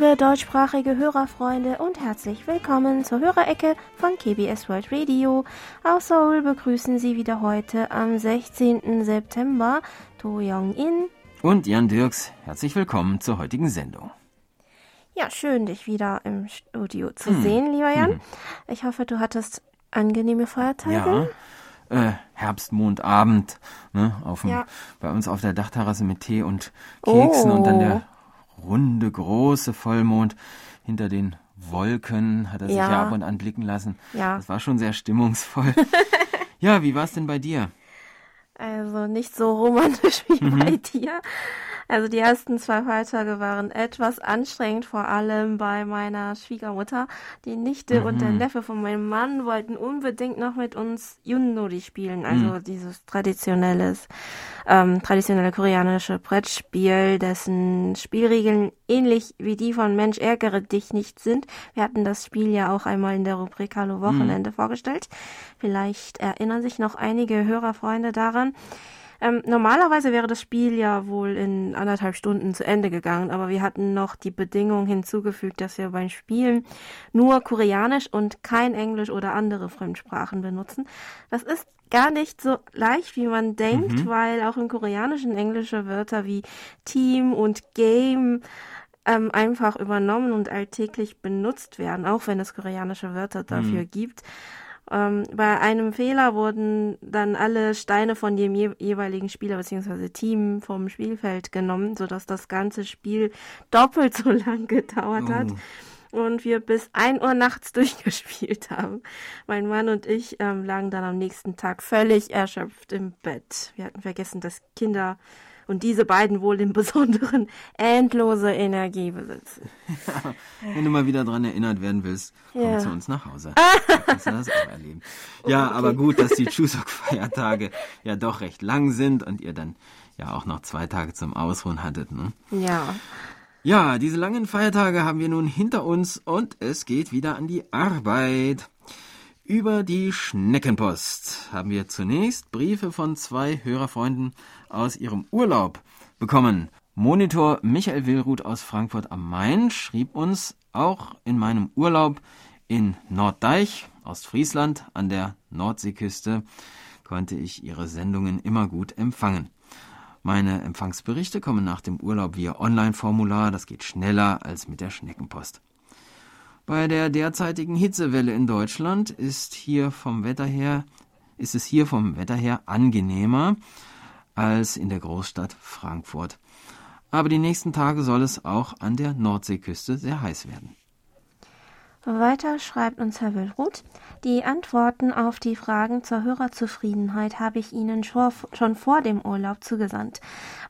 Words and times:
liebe 0.00 0.16
deutschsprachige 0.16 0.96
Hörerfreunde 0.96 1.76
und 1.76 2.00
herzlich 2.00 2.46
willkommen 2.46 3.04
zur 3.04 3.20
Hörerecke 3.20 3.76
von 3.96 4.16
KBS 4.16 4.66
World 4.70 4.90
Radio. 4.90 5.44
Aus 5.84 6.08
Seoul 6.08 6.40
begrüßen 6.40 6.98
Sie 6.98 7.16
wieder 7.16 7.42
heute 7.42 7.90
am 7.90 8.16
16. 8.18 9.04
September 9.04 9.82
To 10.16 10.38
Young-in 10.38 11.08
und 11.42 11.66
Jan 11.66 11.88
Dirks. 11.88 12.32
Herzlich 12.46 12.74
willkommen 12.76 13.20
zur 13.20 13.36
heutigen 13.36 13.68
Sendung. 13.68 14.10
Ja, 15.14 15.30
schön, 15.30 15.66
dich 15.66 15.86
wieder 15.86 16.22
im 16.24 16.48
Studio 16.48 17.10
zu 17.10 17.28
hm. 17.28 17.42
sehen, 17.42 17.72
lieber 17.72 17.94
Jan. 17.94 18.12
Hm. 18.12 18.20
Ich 18.68 18.84
hoffe, 18.84 19.04
du 19.04 19.20
hattest 19.20 19.60
angenehme 19.90 20.46
Feiertage. 20.46 21.28
Ja. 21.90 22.08
Äh, 22.08 22.12
Herbstmondabend, 22.32 23.60
ne, 23.92 24.14
auf 24.24 24.42
dem, 24.42 24.50
ja. 24.50 24.64
bei 24.98 25.10
uns 25.10 25.28
auf 25.28 25.42
der 25.42 25.52
Dachterrasse 25.52 26.04
mit 26.04 26.20
Tee 26.20 26.42
und 26.42 26.72
Keksen 27.02 27.50
oh. 27.50 27.54
und 27.56 27.64
dann 27.64 27.80
der 27.80 28.02
runde, 28.64 29.10
große 29.10 29.72
Vollmond 29.72 30.36
hinter 30.84 31.08
den 31.08 31.36
Wolken 31.56 32.52
hat 32.52 32.62
er 32.62 32.68
sich 32.68 32.76
ja, 32.76 32.90
ja 32.90 33.06
ab 33.06 33.12
und 33.12 33.22
an 33.22 33.38
blicken 33.38 33.62
lassen. 33.62 33.98
Ja. 34.12 34.36
Das 34.36 34.48
war 34.48 34.60
schon 34.60 34.78
sehr 34.78 34.92
stimmungsvoll. 34.92 35.74
ja, 36.58 36.82
wie 36.82 36.94
war 36.94 37.04
es 37.04 37.12
denn 37.12 37.26
bei 37.26 37.38
dir? 37.38 37.70
Also 38.54 39.06
nicht 39.06 39.34
so 39.34 39.52
romantisch 39.52 40.24
wie 40.28 40.44
mhm. 40.44 40.58
bei 40.58 40.76
dir. 40.76 41.20
Also 41.90 42.06
die 42.06 42.18
ersten 42.18 42.58
zwei 42.58 42.82
Feiertage 42.82 43.40
waren 43.40 43.72
etwas 43.72 44.20
anstrengend, 44.20 44.84
vor 44.84 45.08
allem 45.08 45.58
bei 45.58 45.84
meiner 45.84 46.36
Schwiegermutter. 46.36 47.08
Die 47.44 47.56
Nichte 47.56 48.00
mhm. 48.00 48.06
und 48.06 48.20
der 48.20 48.30
Neffe 48.30 48.62
von 48.62 48.80
meinem 48.80 49.08
Mann 49.08 49.44
wollten 49.44 49.76
unbedingt 49.76 50.38
noch 50.38 50.54
mit 50.54 50.76
uns 50.76 51.18
Yunnori 51.24 51.80
spielen, 51.80 52.24
also 52.24 52.44
mhm. 52.44 52.62
dieses 52.62 53.04
traditionelles, 53.06 54.06
ähm, 54.68 55.02
traditionelle 55.02 55.50
koreanische 55.50 56.20
Brettspiel, 56.20 57.18
dessen 57.18 57.96
Spielregeln 57.96 58.70
ähnlich 58.86 59.34
wie 59.38 59.56
die 59.56 59.72
von 59.72 59.96
Mensch 59.96 60.18
ärgere 60.18 60.60
dich 60.60 60.92
nicht 60.92 61.18
sind. 61.18 61.46
Wir 61.74 61.82
hatten 61.82 62.04
das 62.04 62.24
Spiel 62.24 62.50
ja 62.50 62.72
auch 62.72 62.86
einmal 62.86 63.16
in 63.16 63.24
der 63.24 63.34
Rubrik 63.34 63.74
Hallo 63.74 64.00
Wochenende 64.00 64.50
mhm. 64.50 64.54
vorgestellt. 64.54 65.08
Vielleicht 65.58 66.18
erinnern 66.18 66.62
sich 66.62 66.78
noch 66.78 66.94
einige 66.94 67.44
Hörerfreunde 67.44 68.12
daran. 68.12 68.54
Ähm, 69.20 69.42
normalerweise 69.46 70.12
wäre 70.12 70.26
das 70.26 70.40
Spiel 70.40 70.74
ja 70.74 71.06
wohl 71.06 71.36
in 71.36 71.74
anderthalb 71.74 72.16
Stunden 72.16 72.54
zu 72.54 72.64
Ende 72.64 72.90
gegangen, 72.90 73.30
aber 73.30 73.48
wir 73.48 73.62
hatten 73.62 73.94
noch 73.94 74.16
die 74.16 74.30
Bedingung 74.30 74.86
hinzugefügt, 74.86 75.60
dass 75.60 75.78
wir 75.78 75.90
beim 75.90 76.08
Spielen 76.08 76.64
nur 77.12 77.40
Koreanisch 77.42 78.08
und 78.10 78.42
kein 78.42 78.74
Englisch 78.74 79.10
oder 79.10 79.34
andere 79.34 79.68
Fremdsprachen 79.68 80.40
benutzen. 80.40 80.86
Das 81.28 81.42
ist 81.42 81.66
gar 81.90 82.10
nicht 82.10 82.40
so 82.40 82.58
leicht, 82.72 83.16
wie 83.16 83.26
man 83.26 83.56
denkt, 83.56 84.04
mhm. 84.04 84.06
weil 84.06 84.42
auch 84.42 84.56
im 84.56 84.68
Koreanischen 84.68 85.36
englische 85.36 85.86
Wörter 85.86 86.24
wie 86.24 86.42
Team 86.84 87.32
und 87.32 87.74
Game 87.74 88.42
ähm, 89.04 89.30
einfach 89.32 89.76
übernommen 89.76 90.32
und 90.32 90.48
alltäglich 90.48 91.20
benutzt 91.20 91.78
werden, 91.78 92.06
auch 92.06 92.26
wenn 92.26 92.40
es 92.40 92.54
koreanische 92.54 93.14
Wörter 93.14 93.44
dafür 93.44 93.82
mhm. 93.82 93.90
gibt. 93.90 94.22
Ähm, 94.90 95.24
bei 95.32 95.60
einem 95.60 95.92
Fehler 95.92 96.34
wurden 96.34 96.98
dann 97.00 97.36
alle 97.36 97.74
Steine 97.74 98.16
von 98.16 98.36
dem 98.36 98.54
je 98.54 98.70
jeweiligen 98.78 99.28
Spieler 99.28 99.56
bzw. 99.56 100.08
Team 100.08 100.60
vom 100.60 100.88
Spielfeld 100.88 101.52
genommen, 101.52 101.96
sodass 101.96 102.26
das 102.26 102.48
ganze 102.48 102.84
Spiel 102.84 103.30
doppelt 103.70 104.16
so 104.16 104.30
lang 104.30 104.66
gedauert 104.66 105.24
oh. 105.28 105.32
hat 105.32 105.48
und 106.12 106.44
wir 106.44 106.60
bis 106.60 106.90
ein 106.92 107.22
Uhr 107.22 107.34
nachts 107.34 107.72
durchgespielt 107.72 108.70
haben. 108.70 109.02
Mein 109.46 109.66
Mann 109.66 109.88
und 109.88 110.06
ich 110.06 110.36
ähm, 110.40 110.64
lagen 110.64 110.90
dann 110.90 111.04
am 111.04 111.18
nächsten 111.18 111.56
Tag 111.56 111.82
völlig 111.82 112.30
erschöpft 112.32 112.92
im 112.92 113.12
Bett. 113.22 113.72
Wir 113.76 113.86
hatten 113.86 114.02
vergessen, 114.02 114.40
dass 114.40 114.60
Kinder 114.74 115.18
und 115.70 115.84
diese 115.84 116.04
beiden 116.04 116.40
wohl 116.40 116.60
im 116.60 116.72
Besonderen 116.72 117.46
endlose 117.78 118.50
Energie 118.50 119.12
besitzen. 119.12 119.70
Ja, 120.06 120.34
wenn 120.74 120.84
du 120.84 120.90
mal 120.90 121.06
wieder 121.06 121.24
daran 121.24 121.44
erinnert 121.44 121.80
werden 121.80 122.02
willst, 122.02 122.34
komm 122.52 122.62
ja. 122.62 122.78
zu 122.80 122.88
uns 122.90 123.06
nach 123.06 123.24
Hause. 123.24 123.52
da 123.54 123.96
kannst 124.06 124.26
du 124.26 124.32
das 124.32 124.48
auch 124.48 124.68
erleben. 124.68 125.00
Ja, 125.46 125.68
okay. 125.68 125.74
aber 125.76 125.94
gut, 125.94 126.18
dass 126.18 126.32
die 126.32 126.46
Chuseok-Feiertage 126.46 127.70
ja 128.02 128.16
doch 128.16 128.40
recht 128.40 128.62
lang 128.62 128.90
sind 128.90 129.22
und 129.22 129.40
ihr 129.40 129.52
dann 129.52 129.76
ja 130.18 130.34
auch 130.34 130.44
noch 130.44 130.62
zwei 130.62 130.88
Tage 130.88 131.12
zum 131.14 131.34
Ausruhen 131.34 131.84
hattet. 131.84 132.10
Ne? 132.10 132.32
Ja. 132.50 132.96
Ja, 133.62 133.98
diese 133.98 134.16
langen 134.16 134.46
Feiertage 134.46 135.04
haben 135.04 135.20
wir 135.20 135.28
nun 135.28 135.46
hinter 135.46 135.84
uns 135.84 136.16
und 136.16 136.56
es 136.58 136.84
geht 136.84 137.12
wieder 137.12 137.36
an 137.36 137.46
die 137.46 137.72
Arbeit. 137.72 138.68
Über 139.44 139.82
die 139.82 140.12
Schneckenpost 140.12 141.50
haben 141.52 141.70
wir 141.70 141.88
zunächst 141.88 142.50
Briefe 142.52 142.90
von 142.90 143.16
zwei 143.16 143.60
Hörerfreunden 143.62 144.32
aus 144.70 144.96
ihrem 144.96 145.26
Urlaub 145.30 145.82
bekommen. 146.18 146.68
Monitor 146.94 147.58
Michael 147.62 148.06
Willruth 148.06 148.44
aus 148.44 148.62
Frankfurt 148.62 149.10
am 149.10 149.28
Main 149.28 149.70
schrieb 149.70 150.14
uns, 150.14 150.56
auch 150.72 151.14
in 151.24 151.38
meinem 151.38 151.70
Urlaub 151.74 152.20
in 152.68 152.96
Norddeich, 153.08 153.88
Ostfriesland, 154.04 154.86
an 154.94 155.08
der 155.08 155.36
Nordseeküste, 155.50 156.42
konnte 157.04 157.36
ich 157.36 157.64
ihre 157.64 157.88
Sendungen 157.88 158.38
immer 158.40 158.68
gut 158.68 158.96
empfangen. 158.96 159.50
Meine 160.22 160.60
Empfangsberichte 160.62 161.40
kommen 161.40 161.64
nach 161.64 161.80
dem 161.80 161.98
Urlaub 162.00 162.36
via 162.36 162.60
Online-Formular, 162.60 163.50
das 163.50 163.66
geht 163.66 163.82
schneller 163.82 164.44
als 164.44 164.68
mit 164.68 164.80
der 164.80 164.90
Schneckenpost. 164.90 165.62
Bei 166.66 166.86
der 166.86 167.08
derzeitigen 167.08 167.74
Hitzewelle 167.74 168.32
in 168.32 168.46
Deutschland 168.46 169.10
ist 169.10 169.54
hier 169.54 169.90
vom 169.90 170.22
Wetter 170.22 170.44
her 170.44 170.84
ist 171.40 171.54
es 171.54 171.64
hier 171.64 171.86
vom 171.86 172.16
Wetter 172.16 172.36
her 172.36 172.60
angenehmer 172.66 173.56
als 174.34 174.76
in 174.76 174.88
der 174.88 175.00
Großstadt 175.00 175.54
Frankfurt. 175.60 176.38
Aber 177.10 177.28
die 177.28 177.38
nächsten 177.38 177.72
Tage 177.72 178.02
soll 178.02 178.22
es 178.22 178.44
auch 178.44 178.74
an 178.80 178.96
der 178.96 179.14
Nordseeküste 179.14 179.98
sehr 179.98 180.22
heiß 180.22 180.48
werden. 180.48 180.76
Weiter 182.04 182.58
schreibt 182.58 182.98
uns 182.98 183.20
Herr 183.20 183.34
Willruth, 183.34 183.84
die 184.24 184.42
Antworten 184.42 185.12
auf 185.12 185.38
die 185.38 185.54
Fragen 185.54 186.02
zur 186.02 186.22
Hörerzufriedenheit 186.22 187.38
habe 187.38 187.58
ich 187.58 187.72
Ihnen 187.72 188.04
schon 188.04 188.74
vor 188.74 189.02
dem 189.02 189.20
Urlaub 189.20 189.62
zugesandt. 189.62 190.20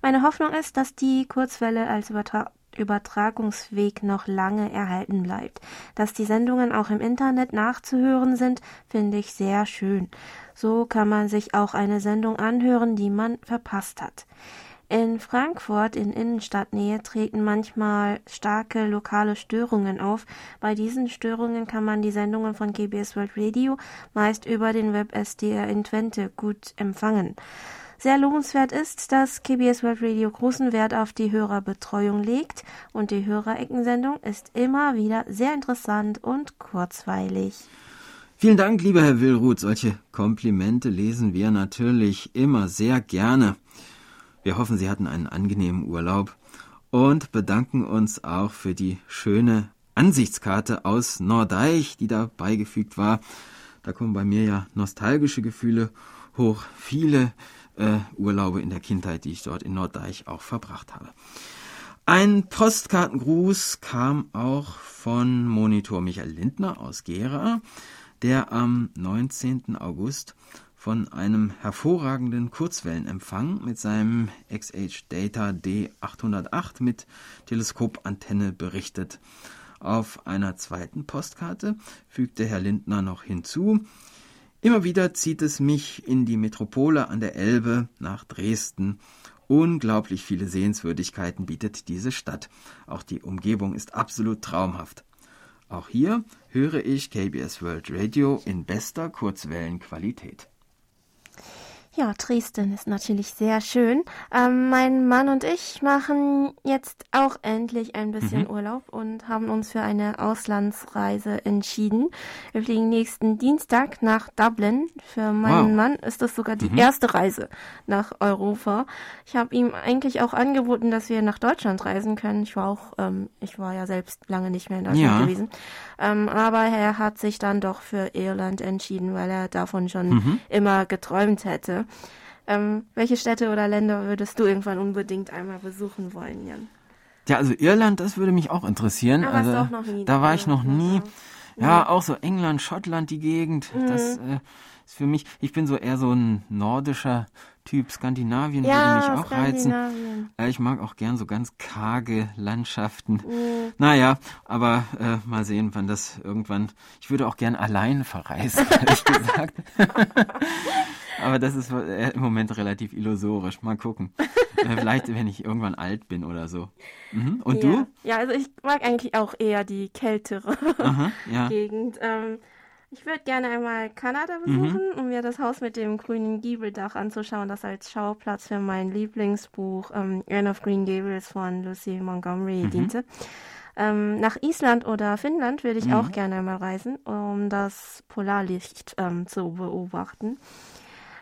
Meine 0.02 0.22
Hoffnung 0.22 0.52
ist, 0.52 0.76
dass 0.76 0.96
die 0.96 1.26
Kurzwelle 1.26 1.88
als 1.88 2.10
Übertragung 2.10 2.52
Übertragungsweg 2.76 4.02
noch 4.02 4.26
lange 4.26 4.72
erhalten 4.72 5.22
bleibt. 5.22 5.60
Dass 5.94 6.12
die 6.12 6.24
Sendungen 6.24 6.72
auch 6.72 6.90
im 6.90 7.00
Internet 7.00 7.52
nachzuhören 7.52 8.36
sind, 8.36 8.60
finde 8.88 9.18
ich 9.18 9.32
sehr 9.34 9.66
schön. 9.66 10.08
So 10.60 10.84
kann 10.84 11.08
man 11.08 11.28
sich 11.28 11.54
auch 11.54 11.72
eine 11.72 12.00
Sendung 12.00 12.36
anhören, 12.36 12.94
die 12.94 13.08
man 13.08 13.38
verpasst 13.38 14.02
hat. 14.02 14.26
In 14.90 15.18
Frankfurt 15.18 15.96
in 15.96 16.12
Innenstadtnähe 16.12 17.02
treten 17.02 17.42
manchmal 17.42 18.20
starke 18.26 18.84
lokale 18.84 19.36
Störungen 19.36 20.02
auf. 20.02 20.26
Bei 20.60 20.74
diesen 20.74 21.08
Störungen 21.08 21.66
kann 21.66 21.82
man 21.82 22.02
die 22.02 22.10
Sendungen 22.10 22.54
von 22.54 22.74
KBS 22.74 23.16
World 23.16 23.30
Radio 23.38 23.78
meist 24.12 24.44
über 24.44 24.74
den 24.74 24.92
Web 24.92 25.16
SDR 25.16 25.66
in 25.66 25.82
Twente 25.82 26.30
gut 26.36 26.74
empfangen. 26.76 27.36
Sehr 27.96 28.18
lohnenswert 28.18 28.70
ist, 28.70 29.12
dass 29.12 29.42
KBS 29.42 29.82
World 29.82 30.02
Radio 30.02 30.30
großen 30.30 30.74
Wert 30.74 30.92
auf 30.92 31.14
die 31.14 31.30
Hörerbetreuung 31.30 32.22
legt 32.22 32.64
und 32.92 33.12
die 33.12 33.24
Hörereckensendung 33.24 34.18
ist 34.18 34.50
immer 34.52 34.94
wieder 34.94 35.24
sehr 35.26 35.54
interessant 35.54 36.22
und 36.22 36.58
kurzweilig. 36.58 37.54
Vielen 38.42 38.56
Dank, 38.56 38.80
lieber 38.80 39.02
Herr 39.02 39.20
Willruth. 39.20 39.60
Solche 39.60 39.98
Komplimente 40.12 40.88
lesen 40.88 41.34
wir 41.34 41.50
natürlich 41.50 42.34
immer 42.34 42.68
sehr 42.68 43.02
gerne. 43.02 43.56
Wir 44.42 44.56
hoffen, 44.56 44.78
Sie 44.78 44.88
hatten 44.88 45.06
einen 45.06 45.26
angenehmen 45.26 45.86
Urlaub 45.86 46.34
und 46.88 47.32
bedanken 47.32 47.84
uns 47.84 48.24
auch 48.24 48.52
für 48.52 48.74
die 48.74 48.96
schöne 49.08 49.68
Ansichtskarte 49.94 50.86
aus 50.86 51.20
Nordeich, 51.20 51.98
die 51.98 52.06
da 52.06 52.30
beigefügt 52.34 52.96
war. 52.96 53.20
Da 53.82 53.92
kommen 53.92 54.14
bei 54.14 54.24
mir 54.24 54.44
ja 54.44 54.66
nostalgische 54.72 55.42
Gefühle 55.42 55.90
hoch. 56.38 56.62
Viele 56.78 57.34
äh, 57.76 57.98
Urlaube 58.16 58.62
in 58.62 58.70
der 58.70 58.80
Kindheit, 58.80 59.24
die 59.24 59.32
ich 59.32 59.42
dort 59.42 59.62
in 59.62 59.74
Norddeich 59.74 60.28
auch 60.28 60.40
verbracht 60.40 60.94
habe. 60.94 61.10
Ein 62.06 62.48
Postkartengruß 62.48 63.82
kam 63.82 64.30
auch 64.32 64.78
von 64.78 65.46
Monitor 65.46 66.00
Michael 66.00 66.30
Lindner 66.30 66.80
aus 66.80 67.04
Gera, 67.04 67.60
der 68.22 68.52
am 68.52 68.90
19. 68.96 69.76
August 69.76 70.34
von 70.76 71.08
einem 71.08 71.50
hervorragenden 71.60 72.50
Kurzwellenempfang 72.50 73.64
mit 73.64 73.78
seinem 73.78 74.28
XH 74.52 75.04
Data 75.08 75.50
D808 75.50 76.82
mit 76.82 77.06
Teleskopantenne 77.46 78.52
berichtet. 78.52 79.20
Auf 79.78 80.26
einer 80.26 80.56
zweiten 80.56 81.06
Postkarte 81.06 81.76
fügte 82.08 82.46
Herr 82.46 82.60
Lindner 82.60 83.02
noch 83.02 83.22
hinzu, 83.22 83.84
Immer 84.62 84.84
wieder 84.84 85.14
zieht 85.14 85.40
es 85.40 85.58
mich 85.58 86.06
in 86.06 86.26
die 86.26 86.36
Metropole 86.36 87.08
an 87.08 87.20
der 87.20 87.34
Elbe 87.34 87.88
nach 87.98 88.24
Dresden. 88.24 88.98
Unglaublich 89.48 90.22
viele 90.22 90.48
Sehenswürdigkeiten 90.48 91.46
bietet 91.46 91.88
diese 91.88 92.12
Stadt. 92.12 92.50
Auch 92.86 93.02
die 93.02 93.22
Umgebung 93.22 93.74
ist 93.74 93.94
absolut 93.94 94.42
traumhaft. 94.42 95.04
Auch 95.70 95.88
hier 95.88 96.24
höre 96.48 96.84
ich 96.84 97.10
KBS 97.10 97.62
World 97.62 97.92
Radio 97.92 98.42
in 98.44 98.64
bester 98.64 99.08
Kurzwellenqualität. 99.08 100.49
Ja, 101.96 102.12
Dresden 102.16 102.72
ist 102.72 102.86
natürlich 102.86 103.34
sehr 103.34 103.60
schön. 103.60 104.04
Ähm, 104.32 104.68
mein 104.70 105.08
Mann 105.08 105.28
und 105.28 105.42
ich 105.42 105.82
machen 105.82 106.52
jetzt 106.62 107.04
auch 107.10 107.36
endlich 107.42 107.96
ein 107.96 108.12
bisschen 108.12 108.42
mhm. 108.42 108.50
Urlaub 108.50 108.88
und 108.90 109.26
haben 109.26 109.50
uns 109.50 109.72
für 109.72 109.80
eine 109.80 110.20
Auslandsreise 110.20 111.44
entschieden. 111.44 112.10
Wir 112.52 112.62
fliegen 112.62 112.88
nächsten 112.90 113.38
Dienstag 113.38 114.02
nach 114.02 114.28
Dublin. 114.36 114.86
Für 115.04 115.32
meinen 115.32 115.70
wow. 115.70 115.76
Mann 115.76 115.94
ist 115.96 116.22
das 116.22 116.36
sogar 116.36 116.54
die 116.54 116.70
mhm. 116.70 116.78
erste 116.78 117.12
Reise 117.12 117.48
nach 117.88 118.12
Europa. 118.20 118.86
Ich 119.26 119.34
habe 119.34 119.52
ihm 119.52 119.74
eigentlich 119.74 120.22
auch 120.22 120.32
angeboten, 120.32 120.92
dass 120.92 121.08
wir 121.08 121.22
nach 121.22 121.40
Deutschland 121.40 121.84
reisen 121.84 122.14
können. 122.14 122.44
Ich 122.44 122.54
war 122.54 122.68
auch, 122.68 122.92
ähm, 122.98 123.30
ich 123.40 123.58
war 123.58 123.74
ja 123.74 123.88
selbst 123.88 124.28
lange 124.28 124.52
nicht 124.52 124.70
mehr 124.70 124.78
in 124.78 124.84
Deutschland 124.84 125.18
ja. 125.18 125.20
gewesen. 125.22 125.50
Ähm, 125.98 126.28
aber 126.28 126.66
er 126.66 126.98
hat 126.98 127.18
sich 127.18 127.40
dann 127.40 127.60
doch 127.60 127.80
für 127.80 128.14
Irland 128.14 128.60
entschieden, 128.60 129.12
weil 129.12 129.28
er 129.28 129.48
davon 129.48 129.88
schon 129.88 130.10
mhm. 130.10 130.40
immer 130.48 130.86
geträumt 130.86 131.44
hätte. 131.44 131.79
Ähm, 132.46 132.84
welche 132.94 133.16
Städte 133.16 133.50
oder 133.52 133.68
Länder 133.68 134.04
würdest 134.04 134.38
du 134.38 134.44
irgendwann 134.44 134.78
unbedingt 134.78 135.32
einmal 135.32 135.58
besuchen 135.58 136.14
wollen, 136.14 136.46
Jan? 136.46 136.68
Ja, 137.28 137.36
also 137.36 137.52
Irland, 137.56 138.00
das 138.00 138.16
würde 138.16 138.32
mich 138.32 138.50
auch 138.50 138.64
interessieren. 138.64 139.24
Aber 139.24 139.36
also, 139.36 139.56
auch 139.58 139.70
noch 139.70 139.86
nie 139.86 140.04
da 140.04 140.20
war 140.20 140.34
ich 140.34 140.46
noch 140.46 140.64
nie. 140.64 141.00
Ja, 141.56 141.66
ja, 141.66 141.88
auch 141.88 142.02
so 142.02 142.14
England, 142.14 142.62
Schottland, 142.62 143.10
die 143.10 143.20
Gegend. 143.20 143.72
Mhm. 143.74 143.86
Das 143.86 144.16
äh, 144.16 144.40
ist 144.86 144.94
für 144.94 145.06
mich, 145.06 145.26
ich 145.40 145.52
bin 145.52 145.66
so 145.66 145.76
eher 145.76 145.98
so 145.98 146.12
ein 146.12 146.42
nordischer 146.48 147.26
Typ. 147.64 147.90
Skandinavien 147.90 148.64
ja, 148.64 149.02
würde 149.02 149.10
mich 149.10 149.26
auch 149.26 149.30
reizen. 149.30 149.72
Äh, 150.38 150.48
ich 150.48 150.58
mag 150.58 150.80
auch 150.80 150.96
gern 150.96 151.16
so 151.16 151.26
ganz 151.26 151.56
karge 151.58 152.28
Landschaften. 152.36 153.14
Mhm. 153.14 153.72
Naja, 153.78 154.18
aber 154.44 154.84
äh, 154.98 155.16
mal 155.28 155.44
sehen, 155.44 155.70
wann 155.74 155.86
das 155.86 156.18
irgendwann. 156.22 156.72
Ich 157.00 157.10
würde 157.10 157.26
auch 157.26 157.36
gern 157.36 157.54
allein 157.54 158.04
verreisen, 158.04 158.66
ehrlich 158.70 159.04
gesagt. 159.04 159.54
aber 161.22 161.38
das 161.38 161.54
ist 161.54 161.70
äh, 161.70 162.10
im 162.10 162.20
Moment 162.20 162.56
relativ 162.56 162.92
illusorisch. 162.92 163.62
Mal 163.62 163.76
gucken. 163.76 164.12
Äh, 164.56 164.76
vielleicht, 164.76 165.08
wenn 165.14 165.26
ich 165.26 165.44
irgendwann 165.44 165.74
alt 165.74 166.08
bin 166.08 166.24
oder 166.24 166.48
so. 166.48 166.68
Mhm. 167.12 167.40
Und 167.44 167.62
ja. 167.62 167.70
du? 167.70 167.86
Ja, 168.04 168.16
also 168.18 168.32
ich 168.32 168.48
mag 168.62 168.82
eigentlich 168.82 169.14
auch 169.14 169.34
eher 169.38 169.64
die 169.64 169.88
kältere 169.88 170.56
Aha, 170.78 171.12
ja. 171.30 171.48
Gegend. 171.50 171.98
Ähm, 172.00 172.38
ich 172.90 173.06
würde 173.06 173.20
gerne 173.24 173.48
einmal 173.48 173.90
Kanada 173.90 174.38
mhm. 174.38 174.44
besuchen, 174.44 174.90
mhm. 174.94 174.98
um 174.98 175.08
mir 175.08 175.22
das 175.22 175.38
Haus 175.38 175.60
mit 175.60 175.76
dem 175.76 175.96
grünen 175.96 176.40
Giebeldach 176.40 176.96
anzuschauen, 176.96 177.48
das 177.48 177.64
als 177.64 177.90
Schauplatz 177.90 178.48
für 178.48 178.58
mein 178.58 178.90
Lieblingsbuch 178.90 179.92
ähm, 179.94 180.24
Anne 180.28 180.50
of 180.50 180.62
Green 180.62 180.84
Gables 180.84 181.28
von 181.28 181.62
Lucy 181.62 182.00
Montgomery 182.00 182.64
mhm. 182.64 182.70
diente. 182.70 183.04
Ähm, 183.76 184.18
nach 184.18 184.36
Island 184.42 184.86
oder 184.86 185.16
Finnland 185.16 185.62
würde 185.62 185.78
ich 185.78 185.86
mhm. 185.86 185.94
auch 185.94 186.10
gerne 186.10 186.36
einmal 186.36 186.56
reisen, 186.56 186.96
um 187.04 187.48
das 187.48 188.02
Polarlicht 188.08 188.94
ähm, 188.98 189.26
zu 189.28 189.52
beobachten. 189.52 190.38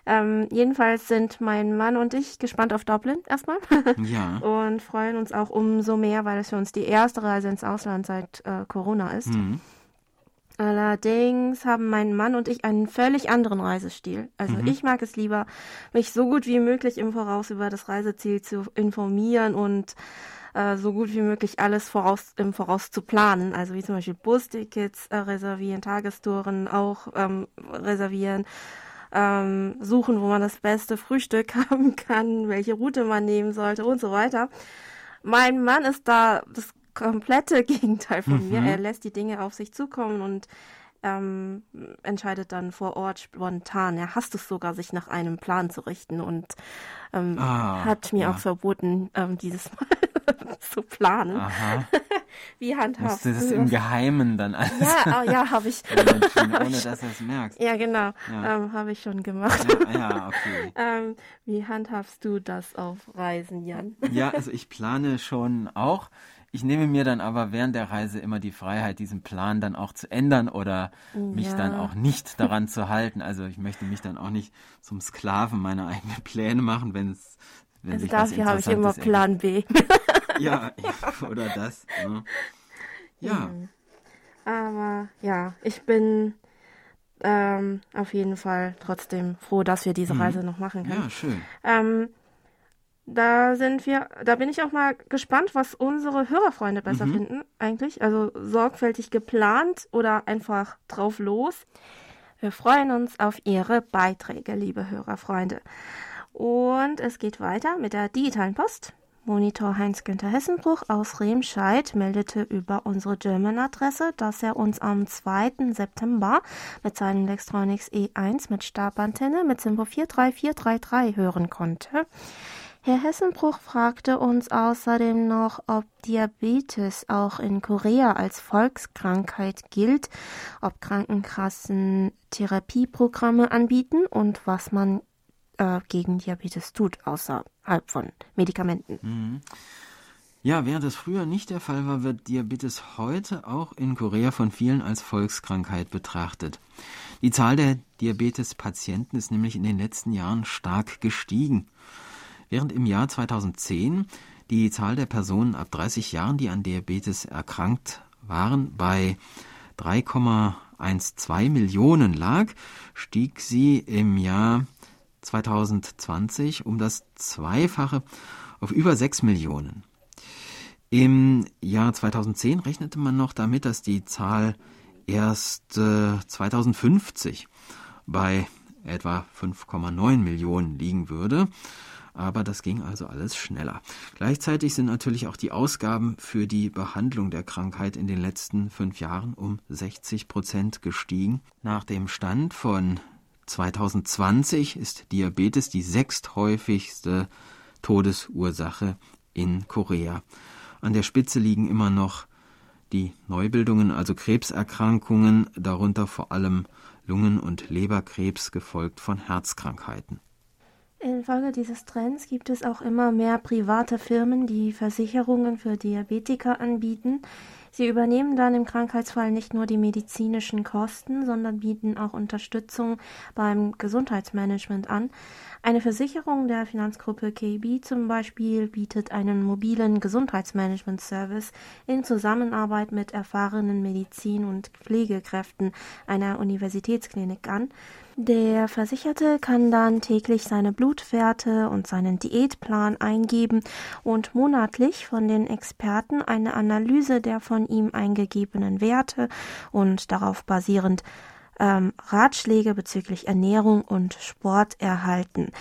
Ähm, 0.07 0.49
jedenfalls 0.51 1.07
sind 1.07 1.39
mein 1.43 1.77
Mann 1.77 1.99
und 1.99 2.15
ich 2.15 2.39
gespannt 2.39 2.73
auf 2.73 2.87
Dublin 2.87 3.19
erstmal. 3.29 3.59
Ja. 3.99 4.39
und 4.39 4.81
freuen 4.81 5.19
uns 5.19 5.33
auch 5.33 5.51
umso 5.51 5.99
mehr, 5.99 6.25
weil 6.25 6.39
es 6.39 6.49
für 6.49 6.57
uns 6.57 6.73
die 6.73 6.85
erste 6.85 7.23
Reise 7.23 7.49
ins 7.49 7.63
Ausland 7.63 8.07
seit 8.07 8.41
äh, 8.47 8.65
Corona 8.67 9.11
ist. 9.11 9.35
Mhm. 9.35 9.61
Allerdings 10.59 11.65
haben 11.65 11.89
mein 11.89 12.17
Mann 12.17 12.35
und 12.35 12.49
ich 12.49 12.65
einen 12.65 12.89
völlig 12.89 13.31
anderen 13.31 13.61
Reisestil. 13.61 14.29
Also 14.39 14.55
mhm. 14.55 14.67
ich 14.67 14.83
mag 14.83 15.03
es 15.03 15.15
lieber, 15.15 15.47
mich 15.93 16.13
so 16.13 16.29
gut 16.29 16.47
wie 16.47 16.59
möglich 16.59 16.99
im 16.99 17.13
Voraus 17.13 17.51
über 17.51 17.71
das 17.71 17.89
Reiseziel 17.89 18.43
zu 18.43 18.65
informieren 18.75 19.55
und 19.55 19.95
äh, 20.55 20.77
so 20.77 20.93
gut 20.93 21.15
wie 21.15 21.21
möglich 21.21 21.61
alles 21.61 21.89
voraus, 21.89 22.33
im 22.37 22.53
Voraus 22.53 22.91
zu 22.91 23.03
planen. 23.03 23.55
Also 23.55 23.75
wie 23.75 23.85
zum 23.85 23.95
Beispiel 23.95 24.15
Bustickets 24.15 25.07
äh, 25.07 25.19
reservieren, 25.19 25.81
Tagestouren 25.81 26.67
auch 26.67 27.07
ähm, 27.15 27.47
reservieren, 27.73 28.45
ähm, 29.13 29.77
suchen, 29.81 30.21
wo 30.21 30.27
man 30.27 30.41
das 30.41 30.57
beste 30.57 30.97
Frühstück 30.97 31.55
haben 31.71 31.95
kann, 31.95 32.49
welche 32.49 32.75
Route 32.75 33.05
man 33.05 33.25
nehmen 33.25 33.53
sollte 33.53 33.85
und 33.85 34.01
so 34.01 34.11
weiter. 34.11 34.49
Mein 35.23 35.63
Mann 35.63 35.85
ist 35.85 36.09
da 36.09 36.43
das 36.53 36.71
komplette 36.99 37.65
Gegenteil 37.65 38.23
von 38.23 38.45
mhm. 38.45 38.51
mir. 38.51 38.71
Er 38.71 38.79
lässt 38.79 39.05
die 39.05 39.13
Dinge 39.13 39.43
auf 39.43 39.55
sich 39.55 39.73
zukommen 39.73 40.21
und 40.21 40.49
ähm, 41.03 41.63
entscheidet 42.03 42.51
dann 42.51 42.73
vor 42.73 42.97
Ort 42.97 43.21
spontan. 43.21 43.97
Er 43.99 44.17
hasst 44.17 44.35
es 44.35 44.49
sogar, 44.49 44.75
sich 44.75 44.93
nach 44.93 45.07
einem 45.07 45.39
Plan 45.39 45.71
zu 45.71 45.83
richten 45.83 46.21
und 46.21 46.47
ähm, 47.13 47.39
ah, 47.39 47.85
hat 47.85 48.13
mir 48.13 48.23
ja. 48.23 48.31
auch 48.33 48.39
verboten, 48.39 49.09
ähm, 49.15 49.39
dieses 49.39 49.71
Mal 49.73 50.57
zu 50.59 50.83
planen. 50.83 51.37
Aha. 51.37 51.85
Wie 52.59 52.77
handhabst 52.77 53.25
du 53.25 53.33
das 53.33 53.51
im 53.51 53.69
Geheimen 53.69 54.37
dann 54.37 54.55
alles? 54.55 54.81
Ja, 54.81 55.23
oh, 55.23 55.31
ja, 55.31 55.51
habe 55.51 55.69
ich. 55.69 55.83
ohne 55.91 56.81
dass 56.81 57.01
du 57.01 57.07
es 57.07 57.21
merkst. 57.21 57.61
Ja, 57.61 57.77
genau. 57.77 58.13
Ja. 58.31 58.57
Ähm, 58.57 58.73
habe 58.73 58.93
ich 58.93 59.03
schon 59.03 59.23
gemacht. 59.23 59.67
Ja, 59.93 59.99
ja 59.99 60.29
okay. 60.29 60.73
ähm, 60.77 61.17
wie 61.47 61.65
handhabst 61.65 62.25
du 62.25 62.41
das 62.41 62.75
auf 62.75 62.99
Reisen, 63.15 63.65
Jan? 63.65 63.97
ja, 64.11 64.31
also 64.31 64.51
ich 64.51 64.69
plane 64.69 65.19
schon 65.19 65.69
auch 65.75 66.11
ich 66.51 66.65
nehme 66.65 66.87
mir 66.87 67.05
dann 67.05 67.21
aber 67.21 67.53
während 67.53 67.75
der 67.75 67.91
Reise 67.91 68.19
immer 68.21 68.41
die 68.41 68.53
Freiheit, 68.53 68.99
diesen 68.99 69.23
Plan 69.23 69.61
dann 69.61 69.77
auch 69.77 69.93
zu 69.93 70.11
ändern 70.11 70.49
oder 70.49 70.91
mich 71.15 71.47
ja. 71.47 71.57
dann 71.57 71.75
auch 71.75 71.95
nicht 71.95 72.41
daran 72.41 72.69
zu 72.69 72.89
halten. 72.89 73.21
Also 73.21 73.45
ich 73.45 73.59
möchte 73.59 73.85
mich 73.85 74.01
dann 74.01 74.17
auch 74.17 74.31
nicht 74.31 74.53
zum 74.81 75.01
Sklaven 75.01 75.61
meiner 75.61 75.89
eigenen 75.89 76.23
Pläne 76.25 76.63
machen, 76.63 76.95
wenn 76.95 77.11
es 77.11 77.37
wenn 77.83 77.93
also 77.93 78.03
sich 78.03 78.11
dafür 78.11 78.45
habe 78.47 78.61
ich 78.61 78.67
immer 78.67 78.93
Plan 78.93 79.39
B. 79.39 79.63
ja, 80.39 80.73
oder 81.29 81.49
das. 81.55 81.87
Ne? 82.07 82.25
Ja. 83.21 83.35
Mhm. 83.35 83.69
Aber 84.45 85.09
ja, 85.21 85.55
ich 85.63 85.83
bin 85.83 86.35
ähm, 87.21 87.81
auf 87.93 88.15
jeden 88.15 88.37
Fall 88.37 88.75
trotzdem 88.81 89.37
froh, 89.37 89.63
dass 89.63 89.85
wir 89.85 89.93
diese 89.93 90.15
mhm. 90.15 90.23
Reise 90.23 90.43
noch 90.43 90.59
machen 90.59 90.85
können. 90.85 91.03
Ja, 91.03 91.11
schön. 91.11 91.43
Ähm, 91.63 92.09
da 93.15 93.57
sind 93.57 93.87
wir, 93.87 94.09
da 94.25 94.37
bin 94.37 94.49
ich 94.49 94.63
auch 94.63 94.73
mal 94.73 94.95
gespannt, 95.09 95.55
was 95.55 95.75
unsere 95.75 96.29
Hörerfreunde 96.29 96.83
besser 96.83 97.07
mhm. 97.07 97.13
finden, 97.13 97.45
eigentlich. 97.59 98.03
Also 98.03 98.31
sorgfältig 98.35 99.11
geplant 99.11 99.89
oder 99.93 100.25
einfach 100.27 100.77
drauf 100.89 101.19
los. 101.19 101.67
Wir 102.41 102.53
freuen 102.53 102.91
uns 102.91 103.19
auf 103.19 103.39
Ihre 103.45 103.81
Beiträge, 103.81 104.55
liebe 104.55 104.91
Hörerfreunde. 104.91 105.61
Und 106.33 107.01
es 107.01 107.19
geht 107.19 107.41
weiter 107.41 107.79
mit 107.79 107.95
der 107.95 108.09
digitalen 108.09 108.55
Post. 108.55 108.93
Monitor 109.25 109.77
Heinz-Günther 109.77 110.29
Hessenbruch 110.29 110.85
aus 110.89 111.21
Remscheid 111.21 111.95
meldete 111.95 112.43
über 112.43 112.87
unsere 112.87 113.19
German-Adresse, 113.19 114.13
dass 114.17 114.43
er 114.43 114.57
uns 114.57 114.79
am 114.79 115.07
2. 115.07 115.73
September 115.73 116.41
mit 116.83 116.97
seinem 116.97 117.27
Lextronics 117.27 117.93
E1 117.93 118.47
mit 118.49 118.65
Stabantenne 118.65 119.45
mit 119.45 119.61
Symbol 119.61 119.85
43433 119.85 121.17
hören 121.17 121.51
konnte. 121.51 122.07
Herr 122.83 123.03
Hessenbruch 123.03 123.59
fragte 123.59 124.19
uns 124.19 124.51
außerdem 124.51 125.27
noch, 125.27 125.63
ob 125.67 125.85
Diabetes 126.03 127.09
auch 127.09 127.39
in 127.39 127.61
Korea 127.61 128.13
als 128.13 128.41
Volkskrankheit 128.41 129.71
gilt, 129.71 130.09
ob 130.61 130.81
Krankenkassen 130.81 132.13
Therapieprogramme 132.31 133.51
anbieten 133.51 134.07
und 134.07 134.41
was 134.47 134.73
man 134.73 135.03
äh, 135.59 135.81
gegen 135.89 136.19
Diabetes 136.19 136.73
tut, 136.73 136.99
außerhalb 137.05 137.45
von 137.87 138.11
Medikamenten. 138.37 138.99
Mhm. 139.03 139.41
Ja, 140.43 140.65
während 140.65 140.85
das 140.85 140.95
früher 140.95 141.27
nicht 141.27 141.51
der 141.51 141.61
Fall 141.61 141.87
war, 141.87 142.05
wird 142.05 142.29
Diabetes 142.29 142.97
heute 142.97 143.47
auch 143.47 143.73
in 143.73 143.97
Korea 143.97 144.31
von 144.31 144.53
vielen 144.53 144.83
als 144.83 145.03
Volkskrankheit 145.03 145.91
betrachtet. 145.91 146.61
Die 147.23 147.33
Zahl 147.33 147.57
der 147.57 147.79
Diabetes-Patienten 148.01 149.17
ist 149.17 149.33
nämlich 149.33 149.57
in 149.57 149.65
den 149.65 149.79
letzten 149.79 150.13
Jahren 150.13 150.45
stark 150.45 151.01
gestiegen. 151.01 151.67
Während 152.51 152.73
im 152.73 152.87
Jahr 152.87 153.09
2010 153.09 154.07
die 154.51 154.71
Zahl 154.71 154.97
der 154.97 155.07
Personen 155.07 155.55
ab 155.55 155.71
30 155.71 156.13
Jahren, 156.13 156.39
die 156.39 156.49
an 156.49 156.63
Diabetes 156.63 157.27
erkrankt 157.27 158.03
waren, 158.23 158.75
bei 158.77 159.19
3,12 159.79 161.51
Millionen 161.51 162.15
lag, 162.15 162.47
stieg 162.95 163.41
sie 163.41 163.79
im 163.79 164.17
Jahr 164.17 164.67
2020 165.23 166.65
um 166.65 166.79
das 166.79 167.05
Zweifache 167.15 168.03
auf 168.61 168.71
über 168.71 168.97
6 168.97 169.23
Millionen. 169.23 169.83
Im 170.91 171.45
Jahr 171.61 171.93
2010 171.93 172.61
rechnete 172.61 172.99
man 172.99 173.17
noch 173.17 173.35
damit, 173.35 173.67
dass 173.67 173.83
die 173.83 174.07
Zahl 174.07 174.55
erst 175.07 175.77
äh, 175.77 176.19
2050 176.27 177.47
bei 178.07 178.47
etwa 178.85 179.27
5,9 179.39 180.17
Millionen 180.17 180.79
liegen 180.79 181.11
würde 181.11 181.49
aber 182.19 182.43
das 182.45 182.63
ging 182.63 182.83
also 182.83 183.07
alles 183.07 183.37
schneller. 183.37 183.81
Gleichzeitig 184.17 184.75
sind 184.75 184.87
natürlich 184.87 185.27
auch 185.27 185.37
die 185.37 185.53
Ausgaben 185.53 186.17
für 186.19 186.47
die 186.47 186.69
Behandlung 186.69 187.31
der 187.31 187.45
Krankheit 187.45 187.97
in 187.97 188.07
den 188.07 188.21
letzten 188.21 188.71
fünf 188.71 189.01
Jahren 189.01 189.35
um 189.35 189.61
60 189.69 190.29
Prozent 190.29 190.83
gestiegen. 190.83 191.41
Nach 191.63 191.85
dem 191.85 192.09
Stand 192.09 192.55
von 192.55 192.99
2020 193.47 194.77
ist 194.77 195.13
Diabetes 195.13 195.71
die 195.71 195.83
sechsthäufigste 195.83 197.29
Todesursache 197.83 198.97
in 199.33 199.69
Korea. 199.69 200.23
An 200.81 200.93
der 200.93 201.03
Spitze 201.03 201.39
liegen 201.39 201.69
immer 201.69 201.91
noch 201.91 202.27
die 202.93 203.13
Neubildungen, 203.29 203.91
also 203.91 204.15
Krebserkrankungen, 204.15 205.51
darunter 205.55 206.07
vor 206.07 206.33
allem 206.33 206.67
Lungen- 207.07 207.39
und 207.39 207.71
Leberkrebs, 207.71 208.51
gefolgt 208.51 209.01
von 209.01 209.19
Herzkrankheiten. 209.19 210.21
Infolge 211.01 211.53
dieses 211.53 211.85
Trends 211.85 212.27
gibt 212.27 212.51
es 212.51 212.65
auch 212.65 212.81
immer 212.81 213.13
mehr 213.13 213.39
private 213.39 213.99
Firmen, 213.99 214.49
die 214.49 214.73
Versicherungen 214.73 215.57
für 215.57 215.77
Diabetiker 215.77 216.61
anbieten. 216.61 217.23
Sie 217.71 217.87
übernehmen 217.87 218.35
dann 218.35 218.57
im 218.57 218.65
Krankheitsfall 218.65 219.31
nicht 219.31 219.55
nur 219.55 219.67
die 219.67 219.77
medizinischen 219.77 220.65
Kosten, 220.65 221.25
sondern 221.25 221.61
bieten 221.61 221.97
auch 221.97 222.15
Unterstützung 222.15 222.97
beim 223.37 223.79
Gesundheitsmanagement 223.79 224.91
an. 224.91 225.11
Eine 225.63 225.81
Versicherung 225.81 226.49
der 226.49 226.67
Finanzgruppe 226.67 227.31
KB 227.31 227.81
zum 227.81 228.09
Beispiel 228.09 228.67
bietet 228.67 229.13
einen 229.13 229.45
mobilen 229.45 230.01
Gesundheitsmanagement-Service 230.01 231.53
in 231.87 232.03
Zusammenarbeit 232.03 232.91
mit 232.91 233.13
erfahrenen 233.13 233.83
Medizin- 233.83 234.49
und 234.49 234.73
Pflegekräften 234.83 235.71
einer 236.09 236.41
Universitätsklinik 236.41 237.49
an. 237.49 237.69
Der 238.21 238.67
Versicherte 238.67 239.39
kann 239.39 239.71
dann 239.71 240.01
täglich 240.01 240.43
seine 240.43 240.73
Blutwerte 240.73 241.69
und 241.69 241.87
seinen 241.87 242.19
Diätplan 242.19 242.97
eingeben 243.01 243.63
und 244.03 244.35
monatlich 244.35 245.07
von 245.07 245.29
den 245.29 245.47
Experten 245.47 246.21
eine 246.21 246.55
Analyse 246.55 247.21
der 247.21 247.39
von 247.39 247.69
ihm 247.69 247.91
eingegebenen 247.93 248.81
Werte 248.81 249.29
und 249.71 250.11
darauf 250.11 250.45
basierend 250.45 251.05
ähm, 251.61 251.93
Ratschläge 252.09 252.75
bezüglich 252.75 253.29
Ernährung 253.29 253.83
und 253.83 254.15
Sport 254.15 254.75
erhalten. 254.81 255.53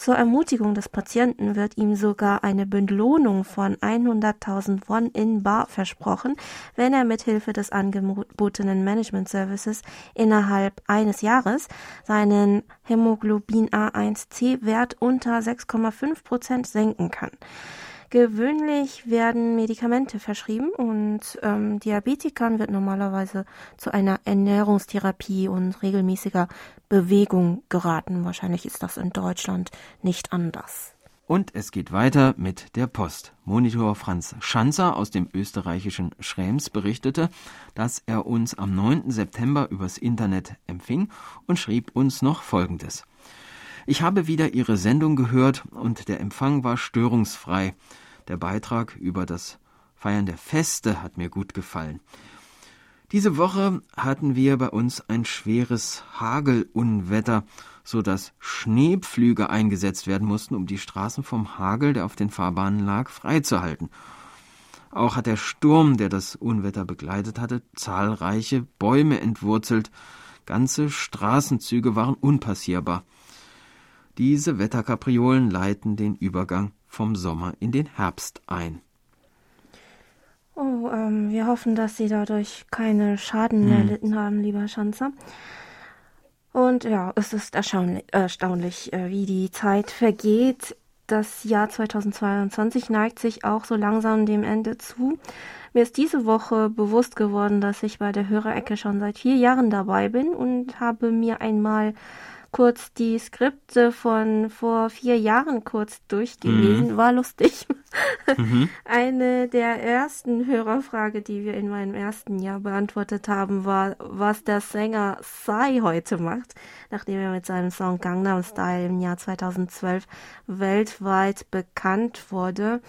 Zur 0.00 0.14
Ermutigung 0.14 0.72
des 0.72 0.88
Patienten 0.88 1.56
wird 1.56 1.76
ihm 1.76 1.94
sogar 1.94 2.42
eine 2.42 2.64
Belohnung 2.64 3.44
von 3.44 3.76
100.000 3.76 4.80
Won 4.86 5.08
in 5.08 5.42
Bar 5.42 5.66
versprochen, 5.66 6.36
wenn 6.74 6.94
er 6.94 7.04
mithilfe 7.04 7.52
des 7.52 7.70
angebotenen 7.70 8.82
Management 8.82 9.28
Services 9.28 9.82
innerhalb 10.14 10.80
eines 10.86 11.20
Jahres 11.20 11.68
seinen 12.02 12.62
Hämoglobin 12.84 13.68
A1C-Wert 13.68 14.96
unter 15.00 15.36
6,5 15.40 16.24
Prozent 16.24 16.66
senken 16.66 17.10
kann. 17.10 17.32
Gewöhnlich 18.10 19.08
werden 19.08 19.54
Medikamente 19.54 20.18
verschrieben 20.18 20.70
und 20.70 21.20
ähm, 21.42 21.78
Diabetikern 21.78 22.58
wird 22.58 22.68
normalerweise 22.68 23.44
zu 23.76 23.94
einer 23.94 24.18
Ernährungstherapie 24.24 25.46
und 25.46 25.80
regelmäßiger 25.80 26.48
Bewegung 26.88 27.62
geraten. 27.68 28.24
Wahrscheinlich 28.24 28.66
ist 28.66 28.82
das 28.82 28.96
in 28.96 29.10
Deutschland 29.10 29.70
nicht 30.02 30.32
anders. 30.32 30.96
Und 31.28 31.54
es 31.54 31.70
geht 31.70 31.92
weiter 31.92 32.34
mit 32.36 32.74
der 32.74 32.88
Post. 32.88 33.32
Monitor 33.44 33.94
Franz 33.94 34.34
Schanzer 34.40 34.96
aus 34.96 35.12
dem 35.12 35.28
österreichischen 35.32 36.10
Schrems 36.18 36.68
berichtete, 36.68 37.30
dass 37.76 38.02
er 38.06 38.26
uns 38.26 38.58
am 38.58 38.74
9. 38.74 39.12
September 39.12 39.70
übers 39.70 39.96
Internet 39.96 40.56
empfing 40.66 41.08
und 41.46 41.60
schrieb 41.60 41.92
uns 41.94 42.22
noch 42.22 42.42
Folgendes. 42.42 43.04
Ich 43.90 44.02
habe 44.02 44.28
wieder 44.28 44.54
Ihre 44.54 44.76
Sendung 44.76 45.16
gehört 45.16 45.64
und 45.72 46.06
der 46.06 46.20
Empfang 46.20 46.62
war 46.62 46.76
störungsfrei. 46.76 47.74
Der 48.28 48.36
Beitrag 48.36 48.94
über 48.94 49.26
das 49.26 49.58
Feiern 49.96 50.26
der 50.26 50.38
Feste 50.38 51.02
hat 51.02 51.18
mir 51.18 51.28
gut 51.28 51.54
gefallen. 51.54 51.98
Diese 53.10 53.36
Woche 53.36 53.82
hatten 53.96 54.36
wir 54.36 54.58
bei 54.58 54.68
uns 54.68 55.00
ein 55.08 55.24
schweres 55.24 56.04
Hagelunwetter, 56.20 57.42
so 57.82 58.00
dass 58.00 58.32
Schneepflüge 58.38 59.50
eingesetzt 59.50 60.06
werden 60.06 60.28
mussten, 60.28 60.54
um 60.54 60.66
die 60.66 60.78
Straßen 60.78 61.24
vom 61.24 61.58
Hagel, 61.58 61.92
der 61.92 62.04
auf 62.04 62.14
den 62.14 62.30
Fahrbahnen 62.30 62.86
lag, 62.86 63.10
freizuhalten. 63.10 63.90
Auch 64.92 65.16
hat 65.16 65.26
der 65.26 65.36
Sturm, 65.36 65.96
der 65.96 66.10
das 66.10 66.36
Unwetter 66.36 66.84
begleitet 66.84 67.40
hatte, 67.40 67.64
zahlreiche 67.74 68.62
Bäume 68.78 69.20
entwurzelt. 69.20 69.90
Ganze 70.46 70.90
Straßenzüge 70.90 71.96
waren 71.96 72.14
unpassierbar. 72.14 73.02
Diese 74.20 74.58
Wetterkapriolen 74.58 75.48
leiten 75.48 75.96
den 75.96 76.14
Übergang 76.14 76.72
vom 76.86 77.16
Sommer 77.16 77.54
in 77.58 77.72
den 77.72 77.86
Herbst 77.86 78.42
ein. 78.46 78.82
Oh, 80.54 80.90
ähm, 80.92 81.30
wir 81.30 81.46
hoffen, 81.46 81.74
dass 81.74 81.96
Sie 81.96 82.06
dadurch 82.06 82.66
keine 82.70 83.16
Schaden 83.16 83.62
hm. 83.62 83.72
erlitten 83.72 84.14
haben, 84.14 84.42
lieber 84.42 84.68
Schanzer. 84.68 85.12
Und 86.52 86.84
ja, 86.84 87.14
es 87.16 87.32
ist 87.32 87.54
erstaunlich, 87.54 88.04
erstaunlich, 88.12 88.92
äh, 88.92 89.08
wie 89.08 89.24
die 89.24 89.50
Zeit 89.52 89.90
vergeht. 89.90 90.76
Das 91.06 91.44
Jahr 91.44 91.70
2022 91.70 92.90
neigt 92.90 93.20
sich 93.20 93.46
auch 93.46 93.64
so 93.64 93.74
langsam 93.74 94.26
dem 94.26 94.42
Ende 94.42 94.76
zu. 94.76 95.18
Mir 95.72 95.82
ist 95.82 95.96
diese 95.96 96.26
Woche 96.26 96.68
bewusst 96.68 97.16
geworden, 97.16 97.62
dass 97.62 97.82
ich 97.82 97.98
bei 97.98 98.12
der 98.12 98.28
Hörerecke 98.28 98.76
schon 98.76 99.00
seit 99.00 99.16
vier 99.16 99.36
Jahren 99.36 99.70
dabei 99.70 100.10
bin 100.10 100.34
und 100.34 100.78
habe 100.78 101.10
mir 101.10 101.40
einmal 101.40 101.94
kurz 102.52 102.92
die 102.94 103.18
Skripte 103.18 103.92
von 103.92 104.50
vor 104.50 104.90
vier 104.90 105.18
Jahren 105.18 105.64
kurz 105.64 106.00
durchgelesen. 106.08 106.92
Mhm. 106.92 106.96
War 106.96 107.12
lustig. 107.12 107.66
Mhm. 108.36 108.68
Eine 108.84 109.48
der 109.48 109.82
ersten 109.82 110.46
Hörerfrage, 110.46 111.22
die 111.22 111.44
wir 111.44 111.54
in 111.54 111.68
meinem 111.68 111.94
ersten 111.94 112.38
Jahr 112.38 112.60
beantwortet 112.60 113.28
haben, 113.28 113.64
war, 113.64 113.96
was 113.98 114.44
der 114.44 114.60
Sänger 114.60 115.18
Psy 115.20 115.80
heute 115.82 116.18
macht, 116.18 116.54
nachdem 116.90 117.20
er 117.20 117.30
mit 117.30 117.46
seinem 117.46 117.70
Song 117.70 117.98
Gangnam 117.98 118.42
Style 118.42 118.86
im 118.86 119.00
Jahr 119.00 119.16
2012 119.16 120.06
weltweit 120.46 121.50
bekannt 121.50 122.30
wurde. 122.30 122.80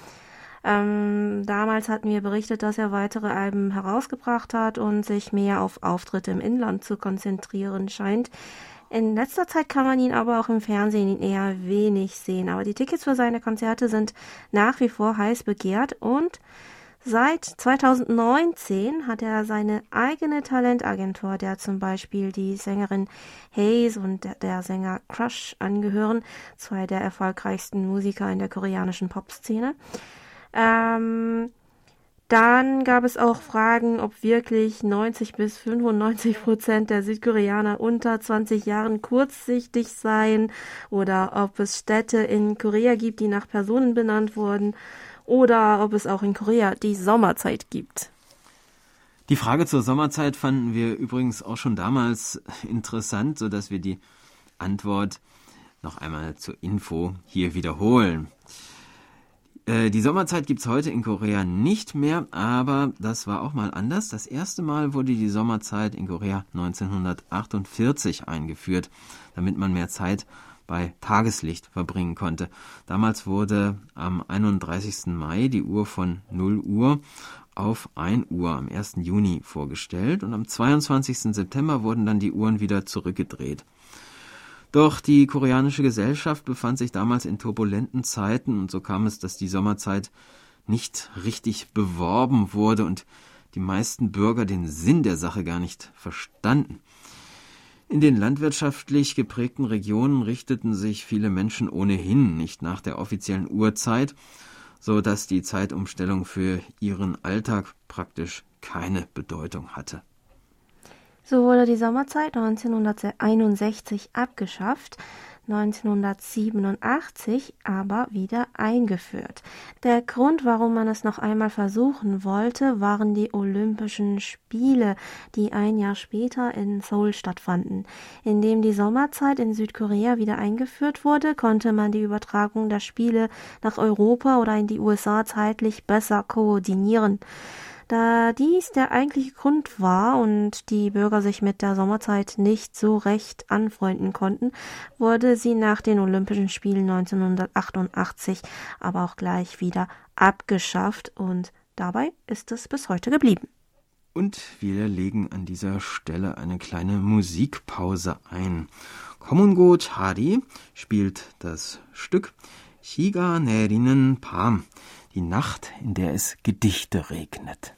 Ähm, 0.63 1.43
damals 1.45 1.89
hatten 1.89 2.09
wir 2.09 2.21
berichtet, 2.21 2.61
dass 2.61 2.77
er 2.77 2.91
weitere 2.91 3.27
Alben 3.27 3.71
herausgebracht 3.71 4.53
hat 4.53 4.77
und 4.77 5.03
sich 5.03 5.33
mehr 5.33 5.61
auf 5.61 5.81
Auftritte 5.81 6.31
im 6.31 6.39
Inland 6.39 6.83
zu 6.83 6.97
konzentrieren 6.97 7.89
scheint. 7.89 8.29
In 8.91 9.15
letzter 9.15 9.47
Zeit 9.47 9.69
kann 9.69 9.85
man 9.85 9.99
ihn 9.99 10.13
aber 10.13 10.37
auch 10.37 10.49
im 10.49 10.59
Fernsehen 10.59 11.21
eher 11.21 11.55
wenig 11.63 12.17
sehen. 12.17 12.49
Aber 12.49 12.65
die 12.65 12.73
Tickets 12.73 13.05
für 13.05 13.15
seine 13.15 13.39
Konzerte 13.39 13.87
sind 13.87 14.13
nach 14.51 14.81
wie 14.81 14.89
vor 14.89 15.17
heiß 15.17 15.43
begehrt 15.43 15.93
und 16.01 16.39
Seit 17.03 17.43
2019 17.45 19.07
hat 19.07 19.23
er 19.23 19.43
seine 19.43 19.81
eigene 19.89 20.43
Talentagentur, 20.43 21.39
der 21.39 21.57
zum 21.57 21.79
Beispiel 21.79 22.31
die 22.31 22.55
Sängerin 22.57 23.07
Hayes 23.55 23.97
und 23.97 24.29
der 24.43 24.61
Sänger 24.61 25.01
Crush 25.07 25.55
angehören, 25.57 26.23
zwei 26.57 26.85
der 26.85 27.01
erfolgreichsten 27.01 27.87
Musiker 27.87 28.31
in 28.31 28.37
der 28.37 28.49
koreanischen 28.49 29.09
Popszene. 29.09 29.73
Ähm, 30.53 31.49
dann 32.31 32.85
gab 32.85 33.03
es 33.03 33.17
auch 33.17 33.41
Fragen, 33.41 33.99
ob 33.99 34.23
wirklich 34.23 34.83
90 34.83 35.33
bis 35.33 35.57
95 35.57 36.41
Prozent 36.41 36.89
der 36.89 37.03
Südkoreaner 37.03 37.81
unter 37.81 38.21
20 38.21 38.65
Jahren 38.65 39.01
kurzsichtig 39.01 39.89
seien 39.89 40.51
oder 40.89 41.33
ob 41.35 41.59
es 41.59 41.79
Städte 41.79 42.19
in 42.19 42.57
Korea 42.57 42.95
gibt, 42.95 43.19
die 43.19 43.27
nach 43.27 43.49
Personen 43.49 43.93
benannt 43.93 44.37
wurden 44.37 44.75
oder 45.25 45.83
ob 45.83 45.91
es 45.91 46.07
auch 46.07 46.23
in 46.23 46.33
Korea 46.33 46.75
die 46.75 46.95
Sommerzeit 46.95 47.69
gibt. 47.69 48.11
Die 49.27 49.35
Frage 49.35 49.65
zur 49.65 49.81
Sommerzeit 49.81 50.37
fanden 50.37 50.73
wir 50.73 50.95
übrigens 50.95 51.43
auch 51.43 51.57
schon 51.57 51.75
damals 51.75 52.41
interessant, 52.69 53.39
sodass 53.39 53.71
wir 53.71 53.79
die 53.79 53.99
Antwort 54.57 55.19
noch 55.81 55.97
einmal 55.97 56.35
zur 56.35 56.55
Info 56.61 57.13
hier 57.25 57.53
wiederholen. 57.55 58.27
Äh, 59.65 59.91
die 59.91 60.01
Sommerzeit 60.01 60.47
gibt 60.47 60.61
es 60.61 60.67
heute 60.67 60.89
in 60.89 61.03
Korea 61.03 61.43
nicht 61.43 61.93
mehr, 61.93 62.27
aber 62.31 62.93
das 62.99 63.27
war 63.27 63.41
auch 63.41 63.53
mal 63.53 63.71
anders. 63.71 64.09
Das 64.09 64.25
erste 64.25 64.61
Mal 64.61 64.93
wurde 64.93 65.13
die 65.13 65.29
Sommerzeit 65.29 65.93
in 65.93 66.07
Korea 66.07 66.45
1948 66.53 68.27
eingeführt, 68.27 68.89
damit 69.35 69.57
man 69.57 69.73
mehr 69.73 69.89
Zeit 69.89 70.25
bei 70.65 70.93
Tageslicht 71.01 71.67
verbringen 71.67 72.15
konnte. 72.15 72.49
Damals 72.85 73.27
wurde 73.27 73.77
am 73.93 74.23
31. 74.27 75.07
Mai 75.07 75.47
die 75.47 75.63
Uhr 75.63 75.85
von 75.85 76.21
0 76.31 76.59
Uhr 76.59 76.99
auf 77.53 77.89
1 77.95 78.27
Uhr 78.29 78.51
am 78.51 78.69
1. 78.69 78.93
Juni 79.01 79.41
vorgestellt 79.43 80.23
und 80.23 80.33
am 80.33 80.47
22. 80.47 81.33
September 81.35 81.83
wurden 81.83 82.05
dann 82.05 82.19
die 82.19 82.31
Uhren 82.31 82.59
wieder 82.61 82.85
zurückgedreht. 82.85 83.65
Doch 84.71 85.01
die 85.01 85.27
koreanische 85.27 85.83
Gesellschaft 85.83 86.45
befand 86.45 86.77
sich 86.77 86.91
damals 86.91 87.25
in 87.25 87.37
turbulenten 87.37 88.03
Zeiten 88.03 88.59
und 88.59 88.71
so 88.71 88.79
kam 88.79 89.05
es, 89.05 89.19
dass 89.19 89.35
die 89.35 89.49
Sommerzeit 89.49 90.11
nicht 90.65 91.11
richtig 91.23 91.71
beworben 91.73 92.53
wurde 92.53 92.85
und 92.85 93.05
die 93.53 93.59
meisten 93.59 94.13
Bürger 94.13 94.45
den 94.45 94.67
Sinn 94.67 95.03
der 95.03 95.17
Sache 95.17 95.43
gar 95.43 95.59
nicht 95.59 95.91
verstanden. 95.93 96.79
In 97.89 97.99
den 97.99 98.15
landwirtschaftlich 98.15 99.15
geprägten 99.15 99.65
Regionen 99.65 100.21
richteten 100.21 100.73
sich 100.73 101.05
viele 101.05 101.29
Menschen 101.29 101.67
ohnehin 101.67 102.37
nicht 102.37 102.61
nach 102.61 102.79
der 102.79 102.97
offiziellen 102.97 103.51
Uhrzeit, 103.51 104.15
so 104.79 105.01
dass 105.01 105.27
die 105.27 105.41
Zeitumstellung 105.41 106.23
für 106.23 106.61
ihren 106.79 107.21
Alltag 107.25 107.75
praktisch 107.89 108.45
keine 108.61 109.09
Bedeutung 109.13 109.69
hatte. 109.69 110.03
So 111.23 111.43
wurde 111.43 111.65
die 111.65 111.75
Sommerzeit 111.75 112.35
1961 112.35 114.09
abgeschafft. 114.13 114.97
1987 115.47 117.55
aber 117.63 118.07
wieder 118.11 118.47
eingeführt. 118.53 119.41
Der 119.83 120.01
Grund, 120.01 120.45
warum 120.45 120.73
man 120.73 120.87
es 120.87 121.03
noch 121.03 121.17
einmal 121.17 121.49
versuchen 121.49 122.23
wollte, 122.23 122.79
waren 122.79 123.15
die 123.15 123.33
Olympischen 123.33 124.19
Spiele, 124.19 124.95
die 125.35 125.51
ein 125.51 125.77
Jahr 125.77 125.95
später 125.95 126.53
in 126.53 126.81
Seoul 126.81 127.11
stattfanden. 127.11 127.85
Indem 128.23 128.61
die 128.61 128.73
Sommerzeit 128.73 129.39
in 129.39 129.53
Südkorea 129.53 130.17
wieder 130.17 130.37
eingeführt 130.37 131.03
wurde, 131.03 131.35
konnte 131.35 131.73
man 131.73 131.91
die 131.91 132.01
Übertragung 132.01 132.69
der 132.69 132.79
Spiele 132.79 133.27
nach 133.61 133.77
Europa 133.77 134.39
oder 134.39 134.55
in 134.57 134.67
die 134.67 134.79
USA 134.79 135.25
zeitlich 135.25 135.85
besser 135.85 136.23
koordinieren. 136.23 137.19
Da 137.91 138.31
dies 138.31 138.71
der 138.71 138.91
eigentliche 138.91 139.33
Grund 139.33 139.81
war 139.81 140.17
und 140.17 140.69
die 140.69 140.91
Bürger 140.91 141.21
sich 141.21 141.41
mit 141.41 141.61
der 141.61 141.75
Sommerzeit 141.75 142.35
nicht 142.37 142.73
so 142.73 142.95
recht 142.95 143.51
anfreunden 143.51 144.13
konnten, 144.13 144.53
wurde 144.97 145.35
sie 145.35 145.55
nach 145.55 145.81
den 145.81 145.99
Olympischen 145.99 146.47
Spielen 146.47 146.89
1988 146.89 148.43
aber 148.79 149.03
auch 149.03 149.17
gleich 149.17 149.59
wieder 149.59 149.89
abgeschafft 150.15 151.11
und 151.17 151.51
dabei 151.75 152.13
ist 152.27 152.53
es 152.53 152.69
bis 152.69 152.87
heute 152.87 153.11
geblieben. 153.11 153.49
Und 154.13 154.39
wir 154.61 154.87
legen 154.87 155.29
an 155.33 155.45
dieser 155.45 155.81
Stelle 155.81 156.37
eine 156.37 156.59
kleine 156.59 156.93
Musikpause 156.93 158.19
ein. 158.29 158.69
Komungo 159.19 159.75
Chari 159.77 160.39
spielt 160.73 161.35
das 161.39 161.81
Stück 161.91 162.33
Higa 162.79 163.41
Nerinen 163.41 164.21
Pam, 164.21 164.63
die 165.13 165.19
Nacht, 165.19 165.73
in 165.81 165.93
der 165.93 166.13
es 166.13 166.37
Gedichte 166.41 167.09
regnet. 167.09 167.75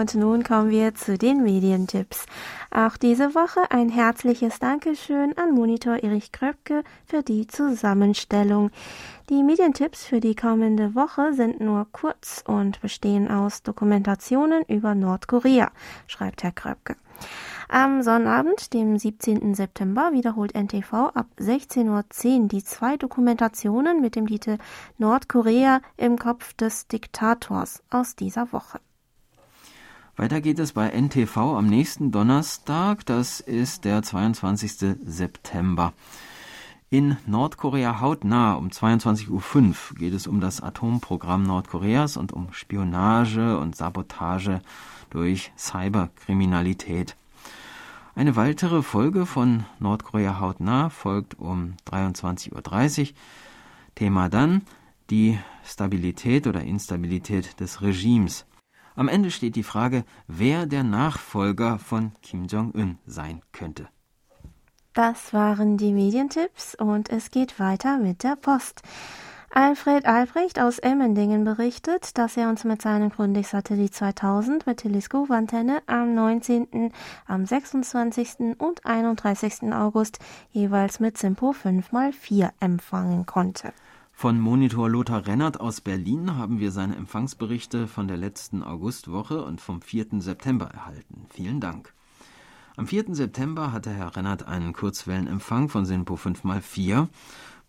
Und 0.00 0.14
nun 0.14 0.44
kommen 0.44 0.70
wir 0.70 0.94
zu 0.94 1.18
den 1.18 1.42
Medientipps. 1.42 2.24
Auch 2.72 2.96
diese 2.96 3.34
Woche 3.34 3.68
ein 3.70 3.88
herzliches 3.88 4.60
Dankeschön 4.60 5.36
an 5.36 5.52
Monitor 5.52 6.04
Erich 6.04 6.30
Kröpke 6.30 6.84
für 7.04 7.24
die 7.24 7.48
Zusammenstellung. 7.48 8.70
Die 9.28 9.42
Medientipps 9.42 10.04
für 10.04 10.20
die 10.20 10.36
kommende 10.36 10.94
Woche 10.94 11.32
sind 11.32 11.60
nur 11.60 11.88
kurz 11.90 12.44
und 12.46 12.80
bestehen 12.80 13.28
aus 13.28 13.64
Dokumentationen 13.64 14.62
über 14.68 14.94
Nordkorea, 14.94 15.72
schreibt 16.06 16.44
Herr 16.44 16.52
Kröpke. 16.52 16.94
Am 17.68 18.02
Sonnabend, 18.02 18.72
dem 18.72 18.96
17. 18.96 19.54
September, 19.54 20.12
wiederholt 20.12 20.54
NTV 20.54 21.10
ab 21.12 21.26
16.10 21.40 21.88
Uhr 22.42 22.48
die 22.48 22.62
zwei 22.62 22.96
Dokumentationen 22.96 24.00
mit 24.00 24.14
dem 24.14 24.28
Titel 24.28 24.58
Nordkorea 24.96 25.80
im 25.96 26.18
Kopf 26.18 26.52
des 26.54 26.86
Diktators 26.86 27.82
aus 27.90 28.14
dieser 28.14 28.52
Woche. 28.52 28.78
Weiter 30.20 30.42
geht 30.42 30.58
es 30.58 30.74
bei 30.74 30.90
NTV 30.90 31.56
am 31.56 31.66
nächsten 31.66 32.12
Donnerstag, 32.12 33.06
das 33.06 33.40
ist 33.40 33.86
der 33.86 34.02
22. 34.02 34.98
September. 35.02 35.94
In 36.90 37.16
Nordkorea 37.24 38.00
hautnah 38.00 38.52
um 38.52 38.68
22.05 38.68 39.30
Uhr 39.30 39.74
geht 39.96 40.12
es 40.12 40.26
um 40.26 40.42
das 40.42 40.60
Atomprogramm 40.60 41.44
Nordkoreas 41.44 42.18
und 42.18 42.34
um 42.34 42.52
Spionage 42.52 43.56
und 43.56 43.74
Sabotage 43.74 44.60
durch 45.08 45.52
Cyberkriminalität. 45.56 47.16
Eine 48.14 48.36
weitere 48.36 48.82
Folge 48.82 49.24
von 49.24 49.64
Nordkorea 49.78 50.38
hautnah 50.38 50.90
folgt 50.90 51.38
um 51.38 51.76
23.30 51.90 53.00
Uhr. 53.00 53.14
Thema 53.94 54.28
dann 54.28 54.66
die 55.08 55.38
Stabilität 55.64 56.46
oder 56.46 56.60
Instabilität 56.60 57.58
des 57.58 57.80
Regimes. 57.80 58.44
Am 59.00 59.08
Ende 59.08 59.30
steht 59.30 59.56
die 59.56 59.62
Frage, 59.62 60.04
wer 60.26 60.66
der 60.66 60.82
Nachfolger 60.82 61.78
von 61.78 62.12
Kim 62.20 62.44
Jong-un 62.44 62.98
sein 63.06 63.40
könnte. 63.50 63.88
Das 64.92 65.32
waren 65.32 65.78
die 65.78 65.94
Medientipps 65.94 66.74
und 66.74 67.08
es 67.08 67.30
geht 67.30 67.58
weiter 67.58 67.96
mit 67.96 68.24
der 68.24 68.36
Post. 68.36 68.82
Alfred 69.48 70.04
Albrecht 70.04 70.60
aus 70.60 70.78
Emmendingen 70.78 71.44
berichtet, 71.44 72.18
dass 72.18 72.36
er 72.36 72.50
uns 72.50 72.64
mit 72.64 72.82
seinem 72.82 73.08
Grundig-Satellit 73.08 73.94
2000 73.94 74.66
mit 74.66 74.80
Teleskopantenne 74.80 75.80
am 75.86 76.14
19., 76.14 76.92
am 77.26 77.46
26. 77.46 78.58
und 78.58 78.84
31. 78.84 79.72
August 79.72 80.18
jeweils 80.50 81.00
mit 81.00 81.16
Simpo 81.16 81.52
5x4 81.52 82.50
empfangen 82.60 83.24
konnte. 83.24 83.72
Von 84.20 84.38
Monitor 84.38 84.90
Lothar 84.90 85.26
Rennert 85.26 85.60
aus 85.60 85.80
Berlin 85.80 86.36
haben 86.36 86.60
wir 86.60 86.72
seine 86.72 86.94
Empfangsberichte 86.94 87.86
von 87.86 88.06
der 88.06 88.18
letzten 88.18 88.62
Augustwoche 88.62 89.42
und 89.42 89.62
vom 89.62 89.80
4. 89.80 90.20
September 90.20 90.66
erhalten. 90.66 91.24
Vielen 91.30 91.58
Dank. 91.58 91.94
Am 92.76 92.86
4. 92.86 93.14
September 93.14 93.72
hatte 93.72 93.88
Herr 93.88 94.14
Rennert 94.14 94.46
einen 94.46 94.74
Kurzwellenempfang 94.74 95.70
von 95.70 95.86
SINPO 95.86 96.16
5x4, 96.16 97.08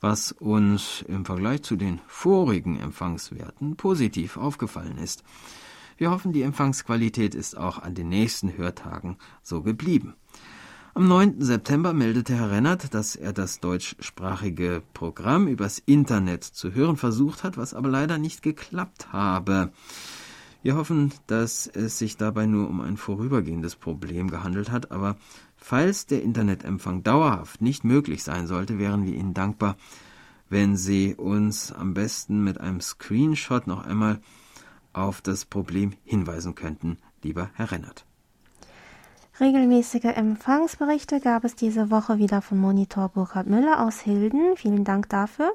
was 0.02 0.34
uns 0.34 1.06
im 1.08 1.24
Vergleich 1.24 1.64
zu 1.64 1.78
den 1.78 2.02
vorigen 2.06 2.78
Empfangswerten 2.78 3.78
positiv 3.78 4.36
aufgefallen 4.36 4.98
ist. 4.98 5.24
Wir 5.96 6.12
hoffen, 6.12 6.34
die 6.34 6.42
Empfangsqualität 6.42 7.34
ist 7.34 7.58
auch 7.58 7.80
an 7.80 7.96
den 7.96 8.10
nächsten 8.10 8.58
Hörtagen 8.58 9.16
so 9.42 9.62
geblieben. 9.62 10.16
Am 10.94 11.08
9. 11.08 11.36
September 11.40 11.94
meldete 11.94 12.36
Herr 12.36 12.52
Rennert, 12.52 12.94
dass 12.94 13.16
er 13.16 13.32
das 13.32 13.62
deutschsprachige 13.62 14.84
Programm 14.94 15.48
übers 15.48 15.80
Internet 15.80 16.44
zu 16.44 16.74
hören 16.74 16.98
versucht 16.98 17.46
hat, 17.46 17.56
was 17.56 17.74
aber 17.74 17.88
leider 17.88 18.18
nicht 18.18 18.42
geklappt 18.42 19.14
habe. 19.14 19.72
Wir 20.64 20.76
hoffen, 20.76 21.14
dass 21.28 21.66
es 21.66 21.98
sich 21.98 22.18
dabei 22.18 22.46
nur 22.46 22.68
um 22.68 22.82
ein 22.82 22.98
vorübergehendes 22.98 23.78
Problem 23.78 24.30
gehandelt 24.30 24.70
hat, 24.70 24.92
aber 24.92 25.16
falls 25.56 26.08
der 26.08 26.24
Internetempfang 26.24 27.04
dauerhaft 27.04 27.62
nicht 27.62 27.86
möglich 27.86 28.22
sein 28.22 28.46
sollte, 28.46 28.78
wären 28.78 29.06
wir 29.06 29.14
Ihnen 29.14 29.34
dankbar, 29.34 29.78
wenn 30.50 30.76
Sie 30.76 31.16
uns 31.16 31.72
am 31.72 31.94
besten 31.94 32.44
mit 32.44 32.60
einem 32.60 32.82
Screenshot 32.82 33.66
noch 33.66 33.86
einmal 33.86 34.20
auf 34.92 35.22
das 35.22 35.46
Problem 35.46 35.94
hinweisen 36.04 36.54
könnten, 36.54 36.98
lieber 37.24 37.50
Herr 37.54 37.72
Rennert. 37.72 38.06
Regelmäßige 39.42 40.04
Empfangsberichte 40.04 41.20
gab 41.20 41.44
es 41.46 41.56
diese 41.56 41.90
Woche 41.90 42.20
wieder 42.20 42.44
von 42.44 42.60
Monitor 42.60 43.10
Burkhard 43.10 43.48
Müller 43.48 43.84
aus 43.84 44.00
Hilden. 44.00 44.56
Vielen 44.56 44.84
Dank 44.84 45.10
dafür. 45.10 45.52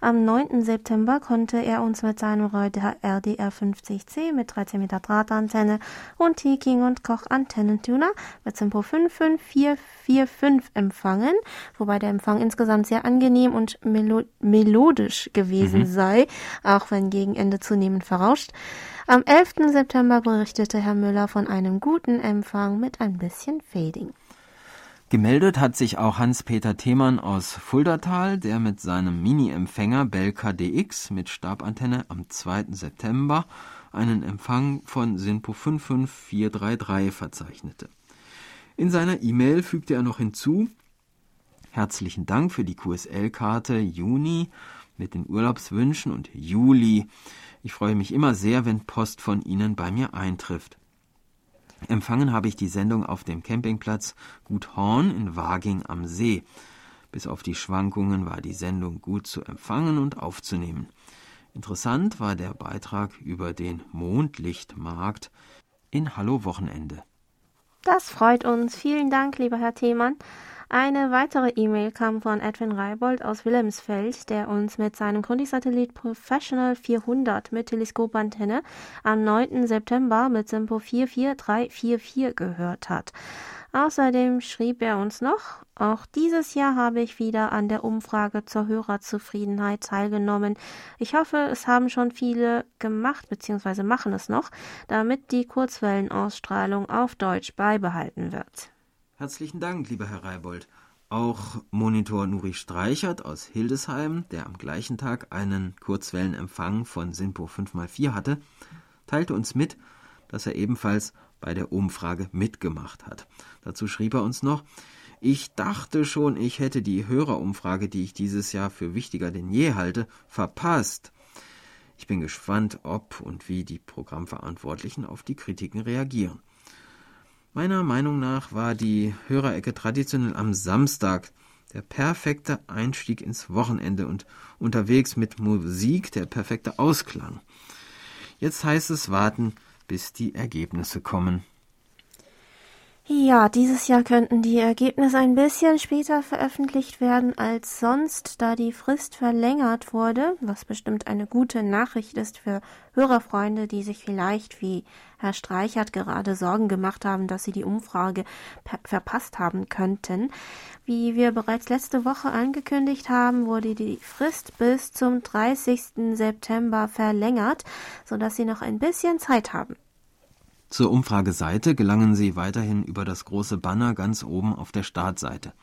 Am 0.00 0.24
9. 0.24 0.62
September 0.62 1.18
konnte 1.18 1.56
er 1.56 1.82
uns 1.82 2.04
mit 2.04 2.20
seinem 2.20 2.46
Reuter 2.46 2.94
RDR 3.02 3.50
50C 3.50 4.32
mit 4.32 4.54
13 4.54 4.78
Meter 4.80 5.00
Drahtantenne 5.00 5.80
und 6.16 6.36
T-King 6.36 6.82
und 6.82 7.02
Koch 7.02 7.24
Antennentuner 7.28 8.10
mit 8.44 8.56
Simpo 8.56 8.82
55445 8.82 10.70
empfangen, 10.74 11.34
wobei 11.78 11.98
der 11.98 12.10
Empfang 12.10 12.40
insgesamt 12.40 12.86
sehr 12.86 13.04
angenehm 13.04 13.56
und 13.56 13.80
melo 13.84 14.22
melodisch 14.38 15.30
gewesen 15.32 15.80
mhm. 15.80 15.86
sei, 15.86 16.28
auch 16.62 16.92
wenn 16.92 17.10
gegen 17.10 17.34
Ende 17.34 17.58
zunehmend 17.58 18.04
verrauscht. 18.04 18.52
Am 19.08 19.24
11. 19.24 19.72
September 19.72 20.20
berichtete 20.20 20.78
Herr 20.78 20.94
Müller 20.94 21.26
von 21.26 21.48
einem 21.48 21.80
guten 21.80 22.20
Empfang 22.20 22.78
mit 22.78 23.00
ein 23.00 23.18
bisschen 23.18 23.60
Fading. 23.62 24.12
Gemeldet 25.10 25.58
hat 25.58 25.74
sich 25.74 25.96
auch 25.96 26.18
Hans-Peter 26.18 26.76
Themann 26.76 27.18
aus 27.18 27.54
Fuldatal, 27.54 28.36
der 28.36 28.60
mit 28.60 28.78
seinem 28.78 29.22
Mini-Empfänger 29.22 30.04
Belka 30.04 30.52
DX 30.52 31.08
mit 31.12 31.30
Stabantenne 31.30 32.04
am 32.10 32.28
2. 32.28 32.66
September 32.72 33.46
einen 33.90 34.22
Empfang 34.22 34.82
von 34.84 35.16
SINPO 35.16 35.54
55433 35.54 37.10
verzeichnete. 37.10 37.88
In 38.76 38.90
seiner 38.90 39.22
E-Mail 39.22 39.62
fügte 39.62 39.94
er 39.94 40.02
noch 40.02 40.18
hinzu, 40.18 40.68
herzlichen 41.70 42.26
Dank 42.26 42.52
für 42.52 42.64
die 42.64 42.76
QSL-Karte 42.76 43.78
Juni 43.78 44.50
mit 44.98 45.14
den 45.14 45.24
Urlaubswünschen 45.26 46.12
und 46.12 46.28
Juli. 46.34 47.06
Ich 47.62 47.72
freue 47.72 47.94
mich 47.94 48.12
immer 48.12 48.34
sehr, 48.34 48.66
wenn 48.66 48.80
Post 48.80 49.22
von 49.22 49.40
Ihnen 49.40 49.74
bei 49.74 49.90
mir 49.90 50.12
eintrifft. 50.12 50.76
Empfangen 51.86 52.32
habe 52.32 52.48
ich 52.48 52.56
die 52.56 52.68
Sendung 52.68 53.06
auf 53.06 53.22
dem 53.24 53.42
Campingplatz 53.42 54.14
Gut 54.44 54.76
Horn 54.76 55.10
in 55.10 55.36
Waging 55.36 55.84
am 55.86 56.06
See. 56.06 56.42
Bis 57.12 57.26
auf 57.26 57.42
die 57.42 57.54
Schwankungen 57.54 58.26
war 58.26 58.40
die 58.40 58.52
Sendung 58.52 59.00
gut 59.00 59.26
zu 59.26 59.42
empfangen 59.44 59.98
und 59.98 60.18
aufzunehmen. 60.18 60.88
Interessant 61.54 62.20
war 62.20 62.36
der 62.36 62.52
Beitrag 62.52 63.18
über 63.20 63.54
den 63.54 63.82
Mondlichtmarkt 63.92 65.30
in 65.90 66.16
Hallo 66.16 66.44
Wochenende. 66.44 67.02
Das 67.82 68.10
freut 68.10 68.44
uns. 68.44 68.76
Vielen 68.76 69.10
Dank, 69.10 69.38
lieber 69.38 69.56
Herr 69.56 69.74
Themann. 69.74 70.16
Eine 70.70 71.10
weitere 71.10 71.48
E-Mail 71.56 71.92
kam 71.92 72.20
von 72.20 72.40
Edwin 72.40 72.72
Reibold 72.72 73.24
aus 73.24 73.46
Wilhelmsfeld, 73.46 74.28
der 74.28 74.48
uns 74.48 74.76
mit 74.76 74.96
seinem 74.96 75.22
Grundig-Satellit 75.22 75.94
Professional 75.94 76.76
400 76.76 77.52
mit 77.52 77.68
Teleskopantenne 77.68 78.62
am 79.02 79.24
9. 79.24 79.66
September 79.66 80.28
mit 80.28 80.50
Simpo 80.50 80.78
44344 80.78 82.36
gehört 82.36 82.90
hat. 82.90 83.14
Außerdem 83.72 84.42
schrieb 84.42 84.82
er 84.82 84.98
uns 84.98 85.22
noch, 85.22 85.64
auch 85.74 86.04
dieses 86.04 86.52
Jahr 86.52 86.76
habe 86.76 87.00
ich 87.00 87.18
wieder 87.18 87.50
an 87.52 87.68
der 87.68 87.82
Umfrage 87.82 88.44
zur 88.44 88.66
Hörerzufriedenheit 88.66 89.80
teilgenommen. 89.80 90.54
Ich 90.98 91.14
hoffe, 91.14 91.48
es 91.50 91.66
haben 91.66 91.88
schon 91.88 92.10
viele 92.10 92.66
gemacht 92.78 93.30
bzw. 93.30 93.84
machen 93.84 94.12
es 94.12 94.28
noch, 94.28 94.50
damit 94.86 95.32
die 95.32 95.46
Kurzwellenausstrahlung 95.46 96.90
auf 96.90 97.14
Deutsch 97.14 97.56
beibehalten 97.56 98.32
wird. 98.32 98.70
Herzlichen 99.20 99.58
Dank, 99.58 99.90
lieber 99.90 100.06
Herr 100.06 100.22
Reibold. 100.22 100.68
Auch 101.08 101.56
Monitor 101.72 102.28
Nuri 102.28 102.54
Streichert 102.54 103.24
aus 103.24 103.44
Hildesheim, 103.44 104.24
der 104.30 104.46
am 104.46 104.56
gleichen 104.56 104.96
Tag 104.96 105.26
einen 105.30 105.74
Kurzwellenempfang 105.80 106.84
von 106.84 107.12
SINPO 107.12 107.46
5x4 107.46 108.12
hatte, 108.12 108.38
teilte 109.08 109.34
uns 109.34 109.56
mit, 109.56 109.76
dass 110.28 110.46
er 110.46 110.54
ebenfalls 110.54 111.14
bei 111.40 111.52
der 111.52 111.72
Umfrage 111.72 112.28
mitgemacht 112.30 113.06
hat. 113.06 113.26
Dazu 113.62 113.88
schrieb 113.88 114.14
er 114.14 114.22
uns 114.22 114.44
noch, 114.44 114.62
ich 115.20 115.52
dachte 115.56 116.04
schon, 116.04 116.36
ich 116.36 116.60
hätte 116.60 116.80
die 116.80 117.08
Hörerumfrage, 117.08 117.88
die 117.88 118.04
ich 118.04 118.12
dieses 118.12 118.52
Jahr 118.52 118.70
für 118.70 118.94
wichtiger 118.94 119.32
denn 119.32 119.48
je 119.48 119.74
halte, 119.74 120.06
verpasst. 120.28 121.10
Ich 121.96 122.06
bin 122.06 122.20
gespannt, 122.20 122.78
ob 122.84 123.20
und 123.20 123.48
wie 123.48 123.64
die 123.64 123.80
Programmverantwortlichen 123.80 125.04
auf 125.04 125.24
die 125.24 125.34
Kritiken 125.34 125.80
reagieren. 125.80 126.40
Meiner 127.54 127.82
Meinung 127.82 128.18
nach 128.18 128.52
war 128.52 128.74
die 128.74 129.14
Hörerecke 129.26 129.74
traditionell 129.74 130.36
am 130.36 130.54
Samstag 130.54 131.32
der 131.72 131.82
perfekte 131.82 132.60
Einstieg 132.66 133.20
ins 133.20 133.50
Wochenende 133.50 134.06
und 134.06 134.26
unterwegs 134.58 135.16
mit 135.16 135.38
Musik 135.38 136.12
der 136.12 136.26
perfekte 136.26 136.78
Ausklang. 136.78 137.40
Jetzt 138.38 138.64
heißt 138.64 138.90
es 138.90 139.10
warten, 139.10 139.54
bis 139.86 140.12
die 140.12 140.34
Ergebnisse 140.34 141.00
kommen. 141.00 141.44
Ja, 143.10 143.48
dieses 143.48 143.88
Jahr 143.88 144.02
könnten 144.02 144.42
die 144.42 144.58
Ergebnisse 144.58 145.16
ein 145.16 145.34
bisschen 145.34 145.78
später 145.78 146.22
veröffentlicht 146.22 147.00
werden 147.00 147.38
als 147.38 147.80
sonst, 147.80 148.42
da 148.42 148.54
die 148.54 148.70
Frist 148.70 149.16
verlängert 149.16 149.94
wurde, 149.94 150.36
was 150.42 150.66
bestimmt 150.66 151.06
eine 151.06 151.26
gute 151.26 151.62
Nachricht 151.62 152.18
ist 152.18 152.36
für 152.36 152.60
Hörerfreunde, 152.92 153.66
die 153.66 153.82
sich 153.82 154.04
vielleicht, 154.04 154.60
wie 154.60 154.84
Herr 155.16 155.32
Streichert, 155.32 155.94
gerade 155.94 156.36
Sorgen 156.36 156.68
gemacht 156.68 157.06
haben, 157.06 157.28
dass 157.28 157.44
sie 157.44 157.52
die 157.52 157.64
Umfrage 157.64 158.24
verpasst 158.84 159.38
haben 159.38 159.70
könnten. 159.70 160.30
Wie 160.84 161.14
wir 161.14 161.32
bereits 161.32 161.70
letzte 161.70 162.04
Woche 162.04 162.28
angekündigt 162.28 163.08
haben, 163.08 163.46
wurde 163.46 163.74
die 163.74 163.96
Frist 164.02 164.58
bis 164.58 164.92
zum 164.92 165.22
30. 165.22 166.12
September 166.12 166.88
verlängert, 166.88 167.64
sodass 168.04 168.36
Sie 168.36 168.44
noch 168.44 168.60
ein 168.60 168.78
bisschen 168.78 169.18
Zeit 169.18 169.54
haben. 169.54 169.76
Zur 170.70 170.90
Umfrageseite 170.90 171.74
gelangen 171.74 172.14
Sie 172.14 172.36
weiterhin 172.36 172.84
über 172.84 173.04
das 173.04 173.24
große 173.24 173.56
Banner 173.56 173.94
ganz 173.94 174.22
oben 174.22 174.54
auf 174.54 174.70
der 174.70 174.82
Startseite. 174.82 175.54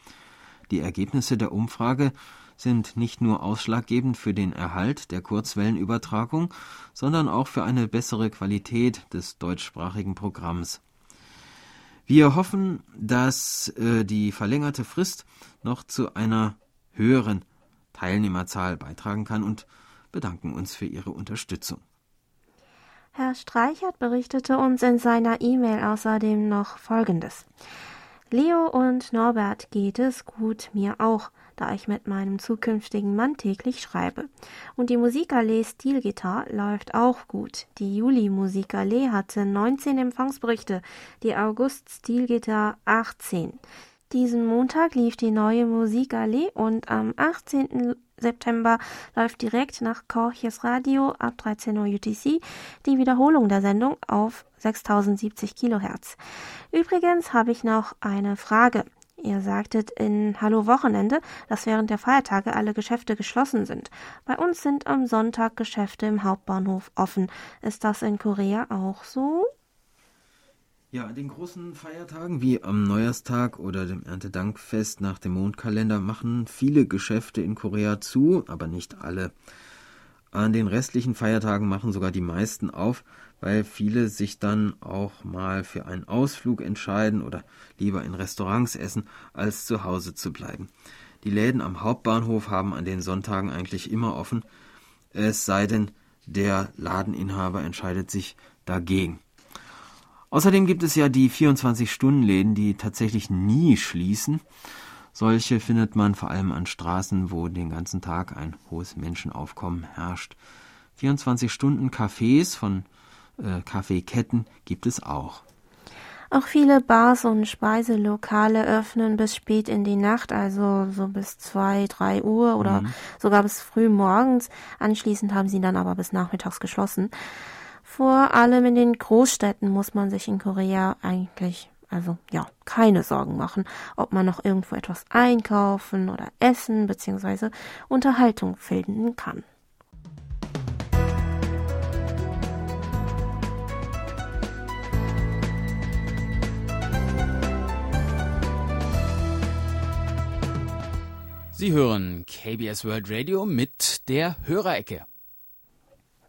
Die 0.72 0.80
Ergebnisse 0.80 1.38
der 1.38 1.52
Umfrage 1.52 2.12
sind 2.58 2.98
nicht 2.98 3.22
nur 3.22 3.44
ausschlaggebend 3.44 4.18
für 4.18 4.34
den 4.34 4.54
Erhalt 4.54 5.12
der 5.12 5.22
Kurzwellenübertragung, 5.22 6.54
sondern 6.94 7.28
auch 7.28 7.48
für 7.48 7.64
eine 7.64 7.88
bessere 7.88 8.30
Qualität 8.30 9.06
des 9.14 9.38
deutschsprachigen 9.38 10.16
Programms. 10.16 10.82
Wir 12.08 12.36
hoffen, 12.36 12.82
dass 12.98 13.70
äh, 13.70 14.06
die 14.06 14.32
verlängerte 14.32 14.84
Frist 14.84 15.26
noch 15.64 15.84
zu 15.84 16.16
einer 16.16 16.56
höheren 16.94 17.44
Teilnehmerzahl 17.94 18.78
beitragen 18.78 19.26
kann 19.26 19.44
und 19.44 19.68
bedanken 20.12 20.54
uns 20.54 20.76
für 20.76 20.86
Ihre 20.86 21.12
Unterstützung. 21.12 21.80
Herr 23.18 23.34
Streichert 23.34 23.98
berichtete 23.98 24.58
uns 24.58 24.84
in 24.84 25.00
seiner 25.00 25.40
E-Mail 25.40 25.86
außerdem 25.86 26.50
noch 26.50 26.78
Folgendes. 26.78 27.46
Leo 28.30 28.68
und 28.68 29.14
Norbert 29.14 29.72
geht 29.72 30.00
es 30.00 30.26
gut, 30.26 30.70
mir 30.74 30.96
auch, 30.98 31.32
da 31.56 31.74
ich 31.74 31.88
mit 31.88 32.10
meinem 32.10 32.40
zukünftigen 32.40 33.16
Mann 33.16 33.38
täglich 33.38 33.80
schreibe. 33.80 34.28
Und 34.76 34.90
die 34.90 34.98
Musikallee 34.98 35.64
Stilgitarre 35.64 36.54
läuft 36.54 36.94
auch 36.94 37.30
gut. 37.30 37.68
Die 37.78 37.96
Juli 37.96 38.28
Musikallee 38.28 39.08
hatte 39.08 39.46
19 39.46 39.98
Empfangsberichte, 39.98 40.82
die 41.24 41.38
August 41.38 41.90
Stilgitarre 41.90 42.76
18. 42.84 43.58
Diesen 44.12 44.46
Montag 44.46 44.94
lief 44.94 45.16
die 45.16 45.32
neue 45.32 45.66
Musikallee 45.66 46.52
und 46.54 46.92
am 46.92 47.14
18. 47.16 47.96
September 48.18 48.80
läuft 49.16 49.42
direkt 49.42 49.82
nach 49.82 50.04
Korches 50.08 50.64
Radio 50.64 51.12
ab 51.20 51.38
13 51.38 51.78
Uhr 51.78 51.86
UTC 51.86 52.42
die 52.86 52.98
Wiederholung 52.98 53.50
der 53.50 53.62
Sendung 53.62 53.98
auf 54.08 54.46
6070 54.58 55.56
Kilohertz. 55.56 56.18
Übrigens 56.72 57.34
habe 57.34 57.52
ich 57.52 57.64
noch 57.64 57.96
eine 58.00 58.36
Frage. 58.36 58.86
Ihr 59.18 59.42
sagtet 59.42 59.92
in 59.92 60.40
Hallo 60.40 60.68
Wochenende, 60.68 61.20
dass 61.48 61.66
während 61.66 61.90
der 61.90 61.98
Feiertage 61.98 62.56
alle 62.56 62.74
Geschäfte 62.74 63.16
geschlossen 63.16 63.66
sind. 63.66 63.90
Bei 64.26 64.38
uns 64.38 64.62
sind 64.62 64.88
am 64.88 65.08
Sonntag 65.08 65.56
Geschäfte 65.56 66.06
im 66.06 66.24
Hauptbahnhof 66.24 66.92
offen. 66.96 67.32
Ist 67.62 67.84
das 67.84 68.02
in 68.02 68.20
Korea 68.20 68.68
auch 68.70 69.04
so? 69.04 69.46
Ja, 70.96 71.08
an 71.08 71.16
den 71.16 71.28
großen 71.28 71.76
Feiertagen 71.76 72.42
wie 72.42 72.64
am 72.64 72.86
Neujahrstag 72.86 73.60
oder 73.60 73.86
dem 73.86 74.04
Erntedankfest 74.04 75.02
nach 75.02 75.20
dem 75.20 75.34
Mondkalender 75.34 76.00
machen 76.00 76.48
viele 76.48 76.88
Geschäfte 76.88 77.42
in 77.42 77.54
Korea 77.54 78.00
zu, 78.00 78.46
aber 78.48 78.68
nicht 78.68 79.02
alle. 79.02 79.34
An 80.32 80.54
den 80.54 80.68
restlichen 80.68 81.14
Feiertagen 81.14 81.68
machen 81.68 81.92
sogar 81.92 82.12
die 82.12 82.22
meisten 82.22 82.70
auf, 82.70 83.04
weil 83.42 83.66
viele 83.66 84.08
sich 84.08 84.40
dann 84.40 84.76
auch 84.80 85.26
mal 85.26 85.66
für 85.66 85.86
einen 85.86 86.08
Ausflug 86.08 86.62
entscheiden 86.62 87.22
oder 87.22 87.44
lieber 87.78 88.06
in 88.06 88.14
Restaurants 88.14 88.78
essen, 88.78 89.10
als 89.34 89.66
zu 89.66 89.84
Hause 89.84 90.16
zu 90.16 90.32
bleiben. 90.32 90.70
Die 91.26 91.30
Läden 91.30 91.60
am 91.60 91.82
Hauptbahnhof 91.82 92.50
haben 92.50 92.74
an 92.74 92.86
den 92.86 93.02
Sonntagen 93.02 93.50
eigentlich 93.50 93.92
immer 93.92 94.16
offen, 94.16 94.46
es 95.12 95.44
sei 95.44 95.68
denn, 95.68 95.92
der 96.26 96.72
Ladeninhaber 96.78 97.64
entscheidet 97.64 98.10
sich 98.10 98.38
dagegen. 98.64 99.20
Außerdem 100.36 100.66
gibt 100.66 100.84
es 100.84 100.96
ja 100.96 101.08
die 101.08 101.30
24-Stunden-Läden, 101.30 102.56
die 102.56 102.74
tatsächlich 102.74 103.30
nie 103.30 103.78
schließen. 103.78 104.42
Solche 105.14 105.62
findet 105.62 105.96
man 105.96 106.14
vor 106.14 106.30
allem 106.30 106.52
an 106.52 106.66
Straßen, 106.66 107.32
wo 107.32 107.48
den 107.48 107.70
ganzen 107.70 108.02
Tag 108.02 108.36
ein 108.36 108.58
hohes 108.70 108.98
Menschenaufkommen 108.98 109.86
herrscht. 109.94 110.36
24-Stunden-Cafés 111.00 112.58
von 112.58 112.84
äh, 113.38 113.62
Kaffeeketten 113.62 114.46
gibt 114.66 114.88
es 114.88 115.02
auch. 115.02 115.44
Auch 116.30 116.48
viele 116.48 116.82
Bars 116.82 117.24
und 117.24 117.46
Speiselokale 117.46 118.66
öffnen 118.66 119.16
bis 119.16 119.38
spät 119.38 119.70
in 119.70 119.86
die 119.86 119.96
Nacht, 119.96 120.34
also 120.34 120.88
so 120.92 121.08
bis 121.08 121.38
zwei, 121.38 121.86
drei 121.88 122.22
Uhr 122.22 122.58
oder 122.58 122.82
mhm. 122.82 122.94
sogar 123.22 123.42
bis 123.42 123.62
früh 123.62 123.88
morgens. 123.88 124.50
Anschließend 124.80 125.34
haben 125.34 125.48
sie 125.48 125.62
dann 125.62 125.78
aber 125.78 125.96
bis 125.96 126.12
nachmittags 126.12 126.60
geschlossen. 126.60 127.10
Vor 127.96 128.34
allem 128.34 128.66
in 128.66 128.76
den 128.76 128.92
Großstädten 128.98 129.70
muss 129.70 129.94
man 129.94 130.10
sich 130.10 130.28
in 130.28 130.38
Korea 130.38 130.98
eigentlich 131.02 131.70
also 131.88 132.18
ja, 132.30 132.46
keine 132.66 133.04
Sorgen 133.04 133.38
machen, 133.38 133.64
ob 133.96 134.12
man 134.12 134.26
noch 134.26 134.44
irgendwo 134.44 134.76
etwas 134.76 135.06
einkaufen 135.10 136.10
oder 136.10 136.28
essen 136.40 136.88
bzw. 136.88 137.52
Unterhaltung 137.88 138.58
finden 138.58 139.16
kann. 139.16 139.46
Sie 151.54 151.72
hören 151.72 152.26
KBS 152.26 152.84
World 152.84 153.10
Radio 153.10 153.46
mit 153.46 154.10
der 154.10 154.36
Hörerecke. 154.46 155.06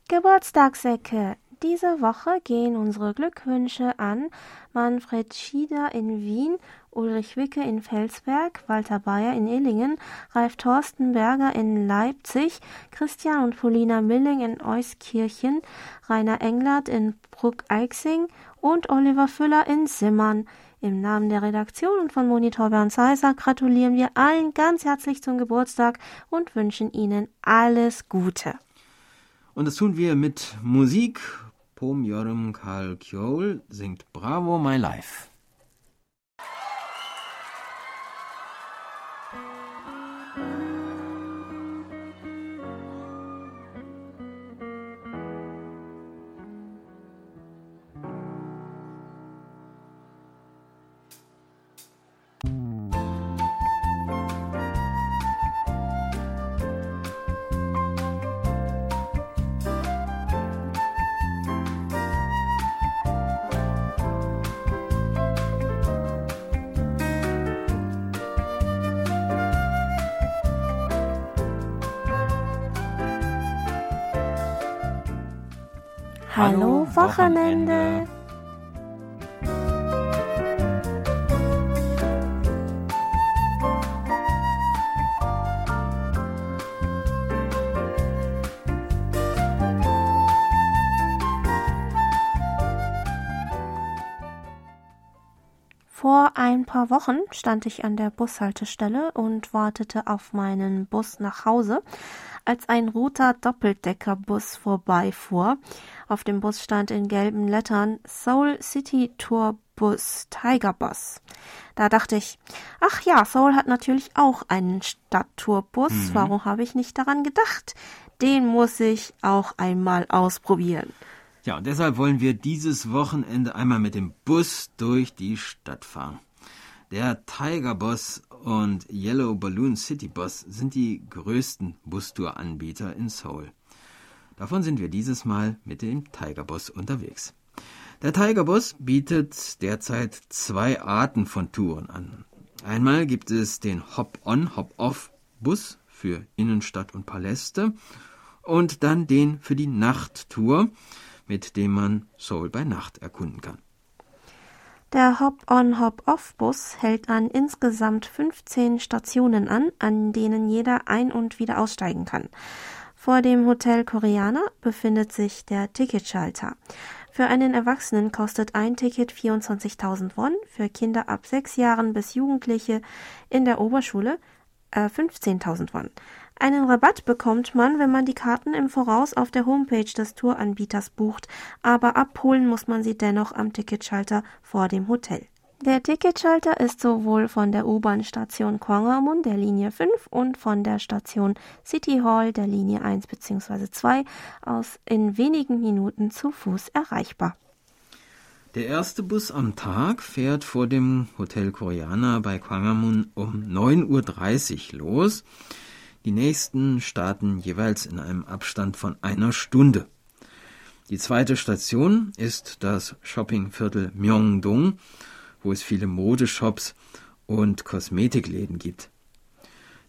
Geburtstagsecke. 0.09 1.37
Diese 1.63 2.03
Woche 2.03 2.41
gehen 2.45 2.77
unsere 2.77 3.15
Glückwünsche 3.15 3.99
an 3.99 4.29
Manfred 4.75 5.33
Schieder 5.33 5.95
in 5.95 6.21
Wien, 6.21 6.57
Ulrich 6.91 7.39
Wicke 7.39 7.63
in 7.63 7.81
Felsberg, 7.81 8.63
Walter 8.67 8.99
Bayer 8.99 9.33
in 9.33 9.47
Illingen, 9.47 9.97
Ralf 10.33 10.57
Thorstenberger 10.57 11.55
in 11.55 11.87
Leipzig, 11.87 12.61
Christian 12.91 13.43
und 13.43 13.57
Paulina 13.57 14.03
Milling 14.03 14.41
in 14.41 14.61
Euskirchen, 14.61 15.63
Rainer 16.09 16.43
Englert 16.43 16.91
in 16.91 17.15
Bruck-Eichsing 17.31 18.29
und 18.61 18.91
Oliver 18.91 19.27
Füller 19.27 19.67
in 19.67 19.87
Simmern. 19.87 20.47
Im 20.83 21.01
Namen 21.01 21.31
der 21.31 21.41
Redaktion 21.41 22.01
und 22.01 22.13
von 22.13 22.29
Monitor 22.29 22.69
Bernd 22.69 22.93
Seiser 22.93 23.33
gratulieren 23.33 23.97
wir 23.97 24.11
allen 24.13 24.53
ganz 24.53 24.85
herzlich 24.85 25.23
zum 25.23 25.39
Geburtstag 25.39 25.99
und 26.29 26.55
wünschen 26.55 26.93
Ihnen 26.93 27.29
alles 27.41 28.11
Gute. 28.11 28.59
Und 29.55 29.65
das 29.65 29.77
tun 29.77 29.97
wir 29.97 30.15
mit 30.17 30.55
Musik 30.63 31.19
Pom 31.79 32.05
Yoram 32.05 32.55
Karl 32.55 32.97
Kjol 32.97 33.61
singt 33.69 34.11
Bravo 34.15 34.59
My 34.59 34.79
Life. 34.79 35.29
Hallo 76.37 76.87
Wochenende. 76.95 78.07
Vor 95.87 96.33
ein 96.35 96.67
paar 96.67 96.91
Wochen 96.91 97.17
stand 97.31 97.65
ich 97.65 97.87
an 97.87 97.97
der 97.97 98.11
Bushaltestelle 98.11 99.11
und 99.13 99.55
wartete 99.55 100.07
auf 100.07 100.35
meinen 100.35 100.85
Bus 100.87 101.19
nach 101.19 101.47
Hause, 101.47 101.83
als 102.47 102.69
ein 102.69 102.89
roter 102.89 103.35
Doppeldeckerbus 103.35 104.57
vorbeifuhr. 104.57 105.59
Auf 106.09 106.25
dem 106.25 106.41
Bus 106.41 106.63
stand 106.63 106.91
in 106.91 107.09
gelben 107.09 107.49
Lettern 107.49 107.99
Seoul 108.07 108.59
City 108.63 109.13
Tour 109.19 109.59
Bus 109.75 110.27
Tiger 110.31 110.73
Bus. 110.73 111.21
Da 111.75 111.89
dachte 111.89 112.17
ich, 112.17 112.39
ach 112.81 113.03
ja, 113.03 113.25
Seoul 113.25 113.55
hat 113.55 113.67
natürlich 113.67 114.11
auch 114.15 114.43
einen 114.49 114.83
Stadttourbus. 114.83 115.93
Mhm. 115.93 116.11
Warum 116.15 116.45
habe 116.45 116.63
ich 116.63 116.75
nicht 116.75 116.97
daran 116.97 117.23
gedacht? 117.23 117.75
Den 118.23 118.47
muss 118.47 118.81
ich 118.81 119.13
auch 119.21 119.53
einmal 119.59 120.07
ausprobieren. 120.09 120.93
Ja, 121.45 121.59
und 121.59 121.67
deshalb 121.67 121.97
wollen 121.97 122.21
wir 122.21 122.35
dieses 122.35 122.91
Wochenende 122.91 123.55
einmal 123.55 123.79
mit 123.79 123.95
dem 123.95 124.15
Bus 124.25 124.71
durch 124.79 125.15
die 125.15 125.37
Stadt 125.37 125.85
fahren. 125.85 126.19
Der 126.91 127.27
Tiger 127.27 127.75
Bus 127.75 128.23
und 128.47 128.87
Yellow 128.93 129.35
Balloon 129.35 129.75
City 129.75 130.07
Bus 130.07 130.39
sind 130.49 130.77
die 130.77 131.03
größten 131.11 131.75
Bustour-Anbieter 131.85 132.95
in 132.95 133.09
Seoul. 133.09 133.51
Davon 134.37 134.63
sind 134.63 134.79
wir 134.79 134.89
dieses 134.89 135.25
Mal 135.25 135.59
mit 135.65 135.83
dem 135.83 136.13
Tiger 136.13 136.45
Bus 136.45 136.71
unterwegs. 136.71 137.35
Der 138.03 138.13
Tiger 138.13 138.45
Bus 138.45 138.77
bietet 138.79 139.61
derzeit 139.63 140.15
zwei 140.29 140.81
Arten 140.81 141.27
von 141.27 141.51
Touren 141.51 141.91
an. 141.91 142.25
Einmal 142.65 143.07
gibt 143.07 143.33
es 143.33 143.59
den 143.59 143.83
Hop-on, 143.97 144.55
Hop-off-Bus 144.55 145.79
für 145.89 146.25
Innenstadt 146.37 146.95
und 146.95 147.05
Paläste 147.05 147.75
und 148.43 148.85
dann 148.85 149.09
den 149.09 149.41
für 149.41 149.57
die 149.57 149.67
Nachttour, 149.67 150.71
mit 151.27 151.57
dem 151.57 151.73
man 151.73 152.07
Seoul 152.17 152.51
bei 152.51 152.63
Nacht 152.63 152.99
erkunden 152.99 153.41
kann. 153.41 153.59
Der 154.93 155.19
Hop-on-Hop-off-Bus 155.19 156.81
hält 156.81 157.09
an 157.09 157.29
insgesamt 157.29 158.07
15 158.07 158.79
Stationen 158.79 159.49
an, 159.49 159.73
an 159.81 160.13
denen 160.13 160.49
jeder 160.49 160.87
ein- 160.87 161.11
und 161.11 161.41
wieder 161.41 161.59
aussteigen 161.59 162.05
kann. 162.05 162.29
Vor 162.95 163.21
dem 163.21 163.47
Hotel 163.47 163.85
Koreaner 163.85 164.45
befindet 164.61 165.13
sich 165.13 165.45
der 165.45 165.73
Ticketschalter. 165.73 166.57
Für 167.11 167.27
einen 167.27 167.53
Erwachsenen 167.53 168.13
kostet 168.13 168.55
ein 168.55 168.77
Ticket 168.77 169.13
24.000 169.13 170.13
Won, 170.17 170.35
für 170.49 170.69
Kinder 170.69 171.09
ab 171.09 171.27
sechs 171.27 171.57
Jahren 171.57 171.93
bis 171.93 172.15
Jugendliche 172.15 172.81
in 173.29 173.45
der 173.45 173.61
Oberschule 173.61 174.19
äh, 174.71 174.87
15.000 174.87 175.75
Won. 175.75 175.91
Einen 176.39 176.65
Rabatt 176.65 177.07
bekommt 177.07 177.55
man, 177.55 177.79
wenn 177.79 177.91
man 177.91 178.05
die 178.05 178.15
Karten 178.15 178.53
im 178.53 178.69
Voraus 178.69 179.15
auf 179.15 179.31
der 179.31 179.47
Homepage 179.47 179.85
des 179.85 180.15
Touranbieters 180.15 180.91
bucht, 180.91 181.29
aber 181.63 181.97
abholen 181.97 182.47
muss 182.47 182.69
man 182.69 182.83
sie 182.83 182.97
dennoch 182.97 183.33
am 183.33 183.55
Ticketschalter 183.55 184.23
vor 184.43 184.69
dem 184.69 184.87
Hotel. 184.87 185.27
Der 185.65 185.83
Ticketschalter 185.83 186.61
ist 186.61 186.81
sowohl 186.81 187.29
von 187.29 187.51
der 187.51 187.67
U-Bahn-Station 187.67 188.61
Kwangamun 188.61 189.23
der 189.23 189.39
Linie 189.39 189.71
5 189.71 189.91
und 190.11 190.37
von 190.37 190.63
der 190.63 190.79
Station 190.79 191.35
City 191.65 192.01
Hall 192.05 192.35
der 192.35 192.47
Linie 192.47 192.83
1 192.83 193.07
bzw. 193.07 193.71
2 193.71 194.05
aus 194.43 194.79
in 194.85 195.17
wenigen 195.17 195.61
Minuten 195.63 196.11
zu 196.11 196.31
Fuß 196.31 196.69
erreichbar. 196.75 197.37
Der 198.55 198.67
erste 198.67 199.03
Bus 199.03 199.31
am 199.31 199.57
Tag 199.57 200.03
fährt 200.03 200.45
vor 200.45 200.67
dem 200.67 201.09
Hotel 201.17 201.51
Koreaner 201.51 202.21
bei 202.21 202.39
Kwangamun 202.39 203.11
um 203.15 203.43
9.30 203.49 204.75
Uhr 204.75 204.79
los. 204.79 205.25
Die 206.07 206.13
nächsten 206.13 206.81
starten 206.81 207.39
jeweils 207.39 207.85
in 207.85 207.99
einem 207.99 208.25
Abstand 208.27 208.77
von 208.77 208.95
einer 209.03 209.33
Stunde. 209.33 209.89
Die 210.89 210.99
zweite 210.99 211.37
Station 211.37 212.13
ist 212.17 212.63
das 212.63 212.95
Shoppingviertel 213.03 213.91
Myeongdong, 213.93 214.79
wo 215.43 215.51
es 215.51 215.65
viele 215.65 215.89
Modeshops 215.89 216.77
und 217.27 217.65
Kosmetikläden 217.65 218.61
gibt. 218.61 218.89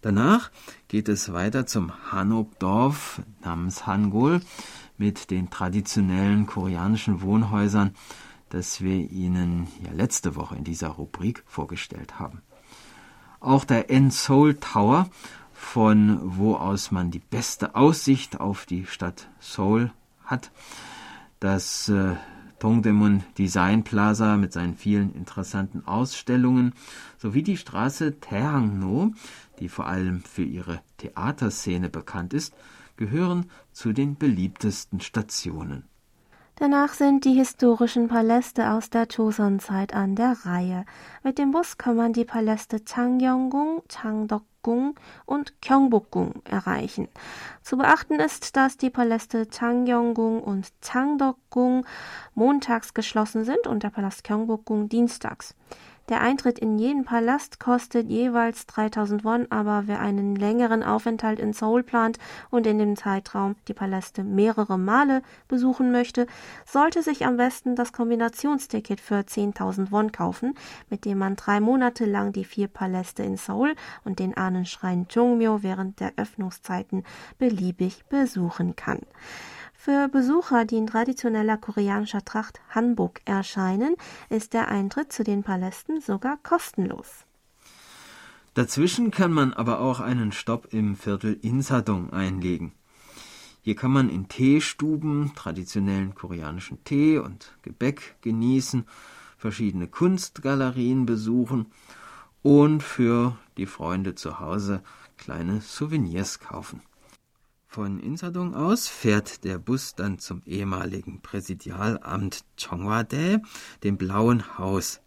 Danach 0.02 0.50
geht 0.88 1.08
es 1.08 1.34
weiter 1.34 1.68
zum 1.68 1.92
Hanok-Dorf 2.12 3.22
namens 3.44 3.86
Hangul 3.86 4.42
mit 4.98 5.30
den 5.30 5.52
traditionellen 5.52 6.48
koreanischen 6.48 7.22
Wohnhäusern, 7.22 7.94
das 8.50 8.82
wir 8.82 9.12
Ihnen 9.12 9.68
ja 9.86 9.92
letzte 9.92 10.36
Woche 10.36 10.56
in 10.56 10.64
dieser 10.64 10.88
Rubrik 10.88 11.44
vorgestellt 11.46 12.18
haben. 12.18 12.42
Auch 13.40 13.66
der 13.66 13.92
N-Seoul 13.92 14.56
Tower 14.56 15.12
von 15.68 16.22
wo 16.24 16.56
aus 16.56 16.92
man 16.92 17.12
die 17.12 17.20
beste 17.20 17.76
Aussicht 17.76 18.40
auf 18.40 18.66
die 18.66 18.86
Stadt 18.86 19.28
Seoul 19.42 19.92
hat. 20.24 20.50
Das 21.42 21.90
äh, 21.90 22.16
Dongdaemun 22.60 23.24
Design 23.38 23.84
Plaza 23.84 24.38
mit 24.38 24.54
seinen 24.54 24.76
vielen 24.76 25.14
interessanten 25.14 25.86
Ausstellungen 25.86 26.74
sowie 27.18 27.44
die 27.44 27.58
Straße 27.58 28.22
Taehangno, 28.22 29.12
die 29.60 29.68
vor 29.68 29.88
allem 29.88 30.22
für 30.22 30.44
ihre 30.44 30.80
Theaterszene 31.00 31.90
bekannt 31.90 32.34
ist, 32.34 32.56
gehören 32.96 33.52
zu 33.74 33.92
den 33.92 34.16
beliebtesten 34.16 35.02
Stationen. 35.02 35.84
Danach 36.56 36.94
sind 36.94 37.26
die 37.26 37.34
historischen 37.34 38.08
Paläste 38.08 38.72
aus 38.72 38.90
der 38.90 39.06
Joseon-Zeit 39.08 39.94
an 39.94 40.16
der 40.16 40.38
Reihe. 40.44 40.86
Mit 41.24 41.38
dem 41.38 41.52
Bus 41.52 41.78
kann 41.78 41.98
man 41.98 42.14
die 42.14 42.26
Paläste 42.26 42.84
Changyonggung, 42.84 43.84
Changdeokgung 44.68 44.96
und 45.26 45.62
Gyeongbokgung 45.62 46.42
erreichen. 46.46 47.08
Zu 47.62 47.78
beachten 47.78 48.20
ist, 48.20 48.56
dass 48.56 48.78
die 48.78 48.90
Paläste 48.90 49.48
Changyonggung 49.50 50.42
und 50.44 50.70
Changdeokgung 50.82 51.86
montags 52.36 52.94
geschlossen 52.94 53.46
sind 53.46 53.66
und 53.68 53.84
der 53.84 53.90
Palast 53.90 54.24
Gyeongbokgung 54.24 54.90
dienstags. 54.90 55.56
Der 56.10 56.22
Eintritt 56.22 56.58
in 56.58 56.80
jeden 56.80 57.04
Palast 57.04 57.60
kostet 57.60 58.10
jeweils 58.10 58.65
3000 58.67 59.26
Won, 59.26 59.48
aber 59.50 59.84
wer 59.88 60.00
einen 60.00 60.38
längeren 60.38 60.82
Aufenthalt 60.82 61.38
in 61.38 61.52
Seoul 61.52 61.84
plant 61.84 62.17
und 62.50 62.65
in 62.65 62.80
dem 62.80 62.96
Zeitraum 62.96 63.58
die 63.67 63.74
Paläste 63.74 64.24
mehrere 64.24 64.78
Male 64.78 65.22
besuchen 65.50 65.91
möchte, 65.91 66.26
sollte 66.65 67.04
sich 67.04 67.26
am 67.26 67.36
besten 67.36 67.76
das 67.76 67.91
Kombinationsticket 67.91 69.02
für 69.02 69.15
10.000 69.15 69.91
Won 69.91 70.13
kaufen, 70.13 70.54
mit 70.89 71.04
dem 71.04 71.17
man 71.17 71.36
drei 71.36 71.60
Monate 71.60 72.06
lang 72.06 72.32
die 72.32 72.46
vier 72.46 72.70
Paläste 72.70 73.24
in 73.24 73.36
Seoul 73.36 73.76
und 74.06 74.20
den 74.20 74.38
Ahnenschrein 74.38 75.08
Jongmyo 75.10 75.62
während 75.62 76.00
der 76.00 76.13
Öffnungszeiten 76.15 77.04
beliebig 77.38 78.06
besuchen 78.08 78.78
kann. 78.78 79.02
Für 79.80 80.10
Besucher, 80.10 80.66
die 80.66 80.76
in 80.76 80.88
traditioneller 80.88 81.56
koreanischer 81.56 82.26
Tracht 82.26 82.60
Hanbok 82.72 83.22
erscheinen, 83.26 83.96
ist 84.30 84.54
der 84.54 84.68
Eintritt 84.68 85.13
zu 85.13 85.24
den 85.24 85.44
Palästen 85.44 86.02
sogar 86.02 86.38
kostenlos. 86.38 87.26
Dazwischen 88.56 89.12
kann 89.12 89.32
man 89.32 89.54
aber 89.54 89.80
auch 89.80 90.00
einen 90.00 90.32
Stopp 90.32 90.74
im 90.74 90.96
Viertel 90.96 91.38
Insadong 91.42 92.12
einlegen. 92.12 92.74
Hier 93.62 93.76
kann 93.76 93.92
man 93.92 94.10
in 94.10 94.28
Teestuben 94.28 95.34
traditionellen 95.36 96.16
koreanischen 96.16 96.84
Tee 96.84 97.20
und 97.20 97.56
Gebäck 97.62 98.16
genießen, 98.22 98.86
verschiedene 99.38 99.88
Kunstgalerien 99.88 101.06
besuchen 101.06 101.68
und 102.42 102.82
für 102.82 103.38
die 103.58 103.68
Freunde 103.68 104.16
zu 104.16 104.40
Hause 104.40 104.82
kleine 105.18 105.62
Souvenirs 105.62 106.40
kaufen. 106.40 106.82
Von 107.78 108.00
Insadong 108.00 108.56
aus 108.56 108.88
fährt 108.88 109.44
der 109.44 109.60
Bus 109.60 109.94
dann 109.94 110.18
zum 110.18 110.42
ehemaligen 110.48 111.22
Präsidialamt 111.22 112.44
Chongwade, 112.60 113.44
dem 113.84 113.98
Blauen 113.98 114.58
Haus. 114.58 115.00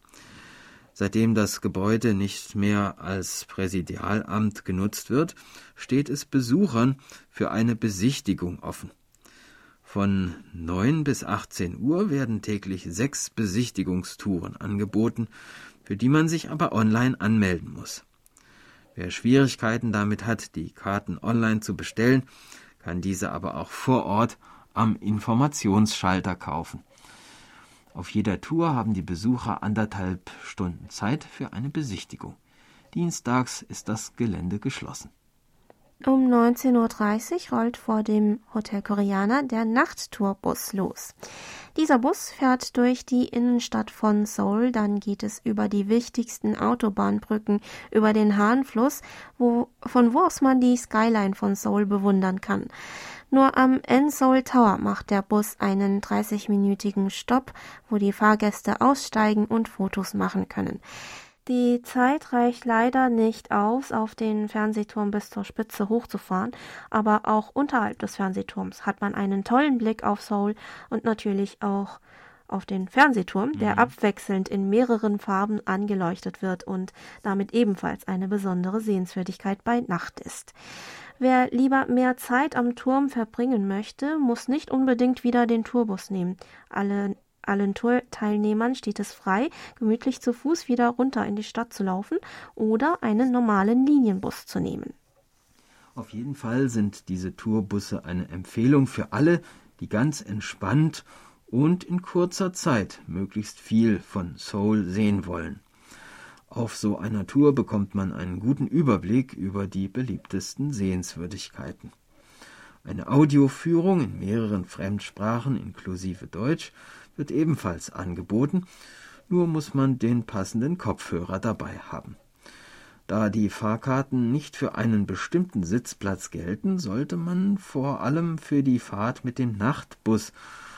Seitdem 0.93 1.35
das 1.35 1.63
Gebäude 1.63 2.15
nicht 2.15 2.55
mehr 2.55 3.01
als 3.01 3.45
Präsidialamt 3.47 4.65
genutzt 4.65 5.11
wird, 5.11 5.35
steht 5.75 6.09
es 6.09 6.25
Besuchern 6.25 6.95
für 7.29 7.51
eine 7.51 7.75
Besichtigung 7.75 8.61
offen. 8.61 8.93
Von 9.83 10.37
9 10.53 11.03
bis 11.03 11.25
18 11.25 11.77
Uhr 11.77 12.09
werden 12.09 12.41
täglich 12.41 12.87
sechs 12.89 13.31
Besichtigungstouren 13.31 14.57
angeboten, 14.57 15.27
für 15.83 15.97
die 15.97 16.09
man 16.09 16.29
sich 16.29 16.51
aber 16.51 16.71
online 16.71 17.21
anmelden 17.21 17.73
muss. 17.73 18.05
Wer 18.95 19.11
Schwierigkeiten 19.11 19.93
damit 19.93 20.27
hat, 20.27 20.57
die 20.57 20.73
Karten 20.73 21.19
online 21.19 21.61
zu 21.61 21.77
bestellen, 21.77 22.25
kann 22.79 23.01
diese 23.01 23.33
aber 23.33 23.57
auch 23.57 23.71
vor 23.71 24.05
Ort 24.05 24.39
am 24.75 24.97
Informationsschalter 24.97 26.35
kaufen. 26.35 26.83
Auf 27.95 28.11
jeder 28.11 28.41
Tour 28.41 28.75
haben 28.75 28.95
die 28.95 29.03
Besucher 29.03 29.63
anderthalb 29.63 30.31
Stunden 30.45 30.89
Zeit 30.91 31.25
für 31.25 31.53
eine 31.53 31.71
Besichtigung. 31.71 32.37
Dienstags 32.95 33.63
ist 33.63 33.89
das 33.89 34.15
Gelände 34.17 34.59
geschlossen. 34.59 35.11
Um 36.07 36.33
19.30 36.33 37.53
Uhr 37.53 37.59
rollt 37.59 37.77
vor 37.77 38.03
dem 38.03 38.41
Hotel 38.55 38.81
Koreaner 38.81 39.43
der 39.43 39.67
Nachttourbus 39.67 40.73
los. 40.73 41.15
Dieser 41.77 41.99
Bus 41.99 42.31
fährt 42.31 42.79
durch 42.79 43.05
die 43.05 43.29
Innenstadt 43.29 43.91
von 43.91 44.25
Seoul, 44.25 44.73
dann 44.73 44.99
geht 44.99 45.23
es 45.23 45.43
über 45.45 45.69
die 45.69 45.91
wichtigsten 45.91 46.57
Autobahnbrücken 46.57 47.61
über 47.91 48.15
den 48.15 48.39
Han-Fluss, 48.39 49.03
wo, 49.37 49.69
von 49.85 50.15
wo 50.15 50.21
aus 50.21 50.41
man 50.41 50.59
die 50.59 50.79
Skyline 50.79 51.35
von 51.35 51.55
Seoul 51.55 51.85
bewundern 51.85 52.41
kann. 52.41 52.69
Nur 53.31 53.59
am 53.59 53.79
N-Seoul 53.87 54.43
Tower 54.43 54.79
macht 54.79 55.11
der 55.11 55.21
Bus 55.21 55.57
einen 55.61 56.01
30-minütigen 56.01 57.11
Stopp, 57.11 57.53
wo 57.91 57.99
die 57.99 58.15
Fahrgäste 58.15 58.81
aussteigen 58.81 59.45
und 59.45 59.69
Fotos 59.69 60.15
machen 60.15 60.49
können. 60.49 60.81
Die 61.51 61.83
Zeit 61.83 62.33
reicht 62.33 62.65
leider 62.65 63.09
nicht 63.09 63.51
aus, 63.51 63.91
auf 63.91 64.15
den 64.15 64.49
Fernsehturm 64.49 65.11
bis 65.11 65.31
zur 65.31 65.43
Spitze 65.43 65.89
hochzufahren, 65.89 66.53
aber 66.91 67.23
auch 67.25 67.51
unterhalb 67.53 67.99
des 67.99 68.15
Fernsehturms 68.15 68.87
hat 68.87 69.01
man 69.01 69.17
einen 69.17 69.43
tollen 69.43 69.77
Blick 69.77 70.05
auf 70.05 70.23
Seoul 70.23 70.55
und 70.91 71.03
natürlich 71.03 71.61
auch 71.61 71.99
auf 72.47 72.67
den 72.67 72.87
Fernsehturm, 72.87 73.51
der 73.55 73.73
mhm. 73.73 73.79
abwechselnd 73.81 74.49
in 74.49 74.71
mehreren 74.71 75.19
Farben 75.19 75.59
angeleuchtet 75.67 76.41
wird 76.41 76.63
und 76.63 76.93
damit 77.25 77.53
ebenfalls 77.53 78.07
eine 78.07 78.29
besondere 78.29 78.81
Sehenswürdigkeit 78.81 79.65
bei 79.65 79.81
Nacht 79.81 80.21
ist. 80.21 80.53
Wer 81.19 81.51
lieber 81.51 81.87
mehr 81.87 82.17
Zeit 82.17 82.55
am 82.55 82.77
Turm 82.77 83.09
verbringen 83.09 83.67
möchte, 83.67 84.21
muss 84.21 84.47
nicht 84.47 84.71
unbedingt 84.71 85.25
wieder 85.25 85.49
den 85.49 85.65
Tourbus 85.65 86.11
nehmen. 86.11 86.37
Alle 86.69 87.17
allen 87.51 87.75
Tourteilnehmern 87.75 88.75
steht 88.75 89.01
es 89.01 89.13
frei, 89.13 89.51
gemütlich 89.79 90.21
zu 90.21 90.33
Fuß 90.33 90.69
wieder 90.69 90.89
runter 90.89 91.27
in 91.27 91.37
die 91.37 91.43
Stadt 91.43 91.75
zu 91.75 91.83
laufen 91.83 92.19
oder 92.55 93.03
einen 93.03 93.31
normalen 93.31 93.87
Linienbus 93.87 94.47
zu 94.47 94.61
nehmen. 94.61 94.95
Auf 95.95 96.11
jeden 96.11 96.35
Fall 96.35 96.69
sind 96.69 97.09
diese 97.09 97.37
Tourbusse 97.37 98.05
eine 98.05 98.29
Empfehlung 98.29 98.87
für 98.87 99.13
alle, 99.13 99.43
die 99.81 99.89
ganz 99.89 100.23
entspannt 100.23 101.05
und 101.47 101.85
in 101.85 102.01
kurzer 102.01 102.53
Zeit 102.53 103.03
möglichst 103.07 103.59
viel 103.59 103.99
von 103.99 104.35
Seoul 104.37 104.85
sehen 104.85 105.27
wollen. 105.27 105.61
Auf 106.49 106.77
so 106.77 106.99
einer 106.99 107.27
Tour 107.27 107.55
bekommt 107.55 107.95
man 107.95 108.13
einen 108.13 108.41
guten 108.41 108.67
Überblick 108.67 109.35
über 109.35 109.67
die 109.67 109.89
beliebtesten 109.89 110.73
Sehenswürdigkeiten. 110.73 111.93
Eine 112.83 113.09
Audioführung 113.09 114.01
in 114.01 114.19
mehreren 114.19 114.65
Fremdsprachen 114.65 115.57
inklusive 115.57 116.27
Deutsch 116.27 116.73
wird 117.21 117.31
ebenfalls 117.31 117.91
angeboten, 117.91 118.65
nur 119.29 119.47
muss 119.47 119.75
man 119.75 120.01
den 120.01 120.25
passenden 120.25 120.79
Kopfhörer 120.79 121.39
dabei 121.39 121.79
haben. 121.79 122.17
Da 123.07 123.29
die 123.29 123.51
Fahrkarten 123.51 124.33
nicht 124.33 124.57
für 124.57 124.75
einen 124.75 125.05
bestimmten 125.05 125.63
Sitzplatz 125.63 126.31
gelten, 126.31 126.79
sollte 126.79 127.17
man 127.17 127.59
vor 127.59 128.01
allem 128.01 128.39
für 128.39 128.63
die 128.63 128.79
Fahrt 128.79 129.25
mit 129.25 129.39
dem 129.39 129.53
Nachtbus 129.53 130.33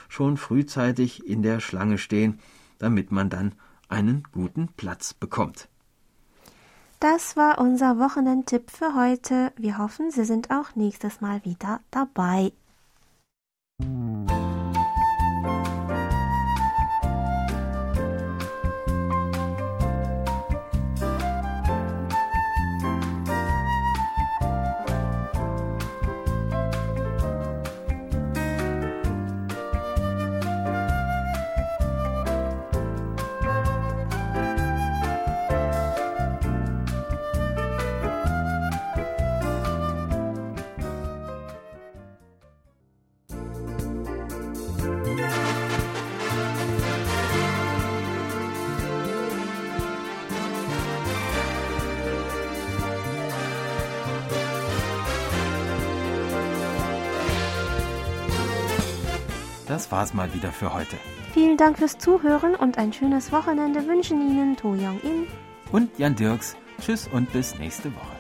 schon 0.08 0.36
frühzeitig 0.36 1.26
in 1.26 1.42
der 1.42 1.60
Schlange 1.60 1.96
stehen, 1.96 2.40
damit 2.78 3.12
man 3.12 3.30
dann 3.30 3.54
einen 3.88 4.24
guten 4.32 4.68
Platz 4.76 5.14
bekommt. 5.14 5.68
Das 6.98 7.36
war 7.36 7.58
unser 7.60 7.98
Wochenendtipp 7.98 8.70
für 8.70 8.94
heute. 8.94 9.52
Wir 9.56 9.78
hoffen, 9.78 10.10
Sie 10.10 10.24
sind 10.24 10.50
auch 10.50 10.74
nächstes 10.74 11.20
Mal 11.20 11.44
wieder 11.44 11.80
dabei. 11.90 12.52
Das 59.72 59.90
war's 59.90 60.12
mal 60.12 60.34
wieder 60.34 60.52
für 60.52 60.74
heute. 60.74 60.98
Vielen 61.32 61.56
Dank 61.56 61.78
fürs 61.78 61.96
Zuhören 61.96 62.54
und 62.54 62.76
ein 62.76 62.92
schönes 62.92 63.32
Wochenende 63.32 63.86
wünschen 63.86 64.20
Ihnen 64.20 64.54
To 64.54 64.72
Young 64.72 65.00
In 65.02 65.26
und 65.72 65.98
Jan 65.98 66.14
Dirks. 66.14 66.56
Tschüss 66.78 67.08
und 67.10 67.32
bis 67.32 67.58
nächste 67.58 67.90
Woche. 67.94 68.11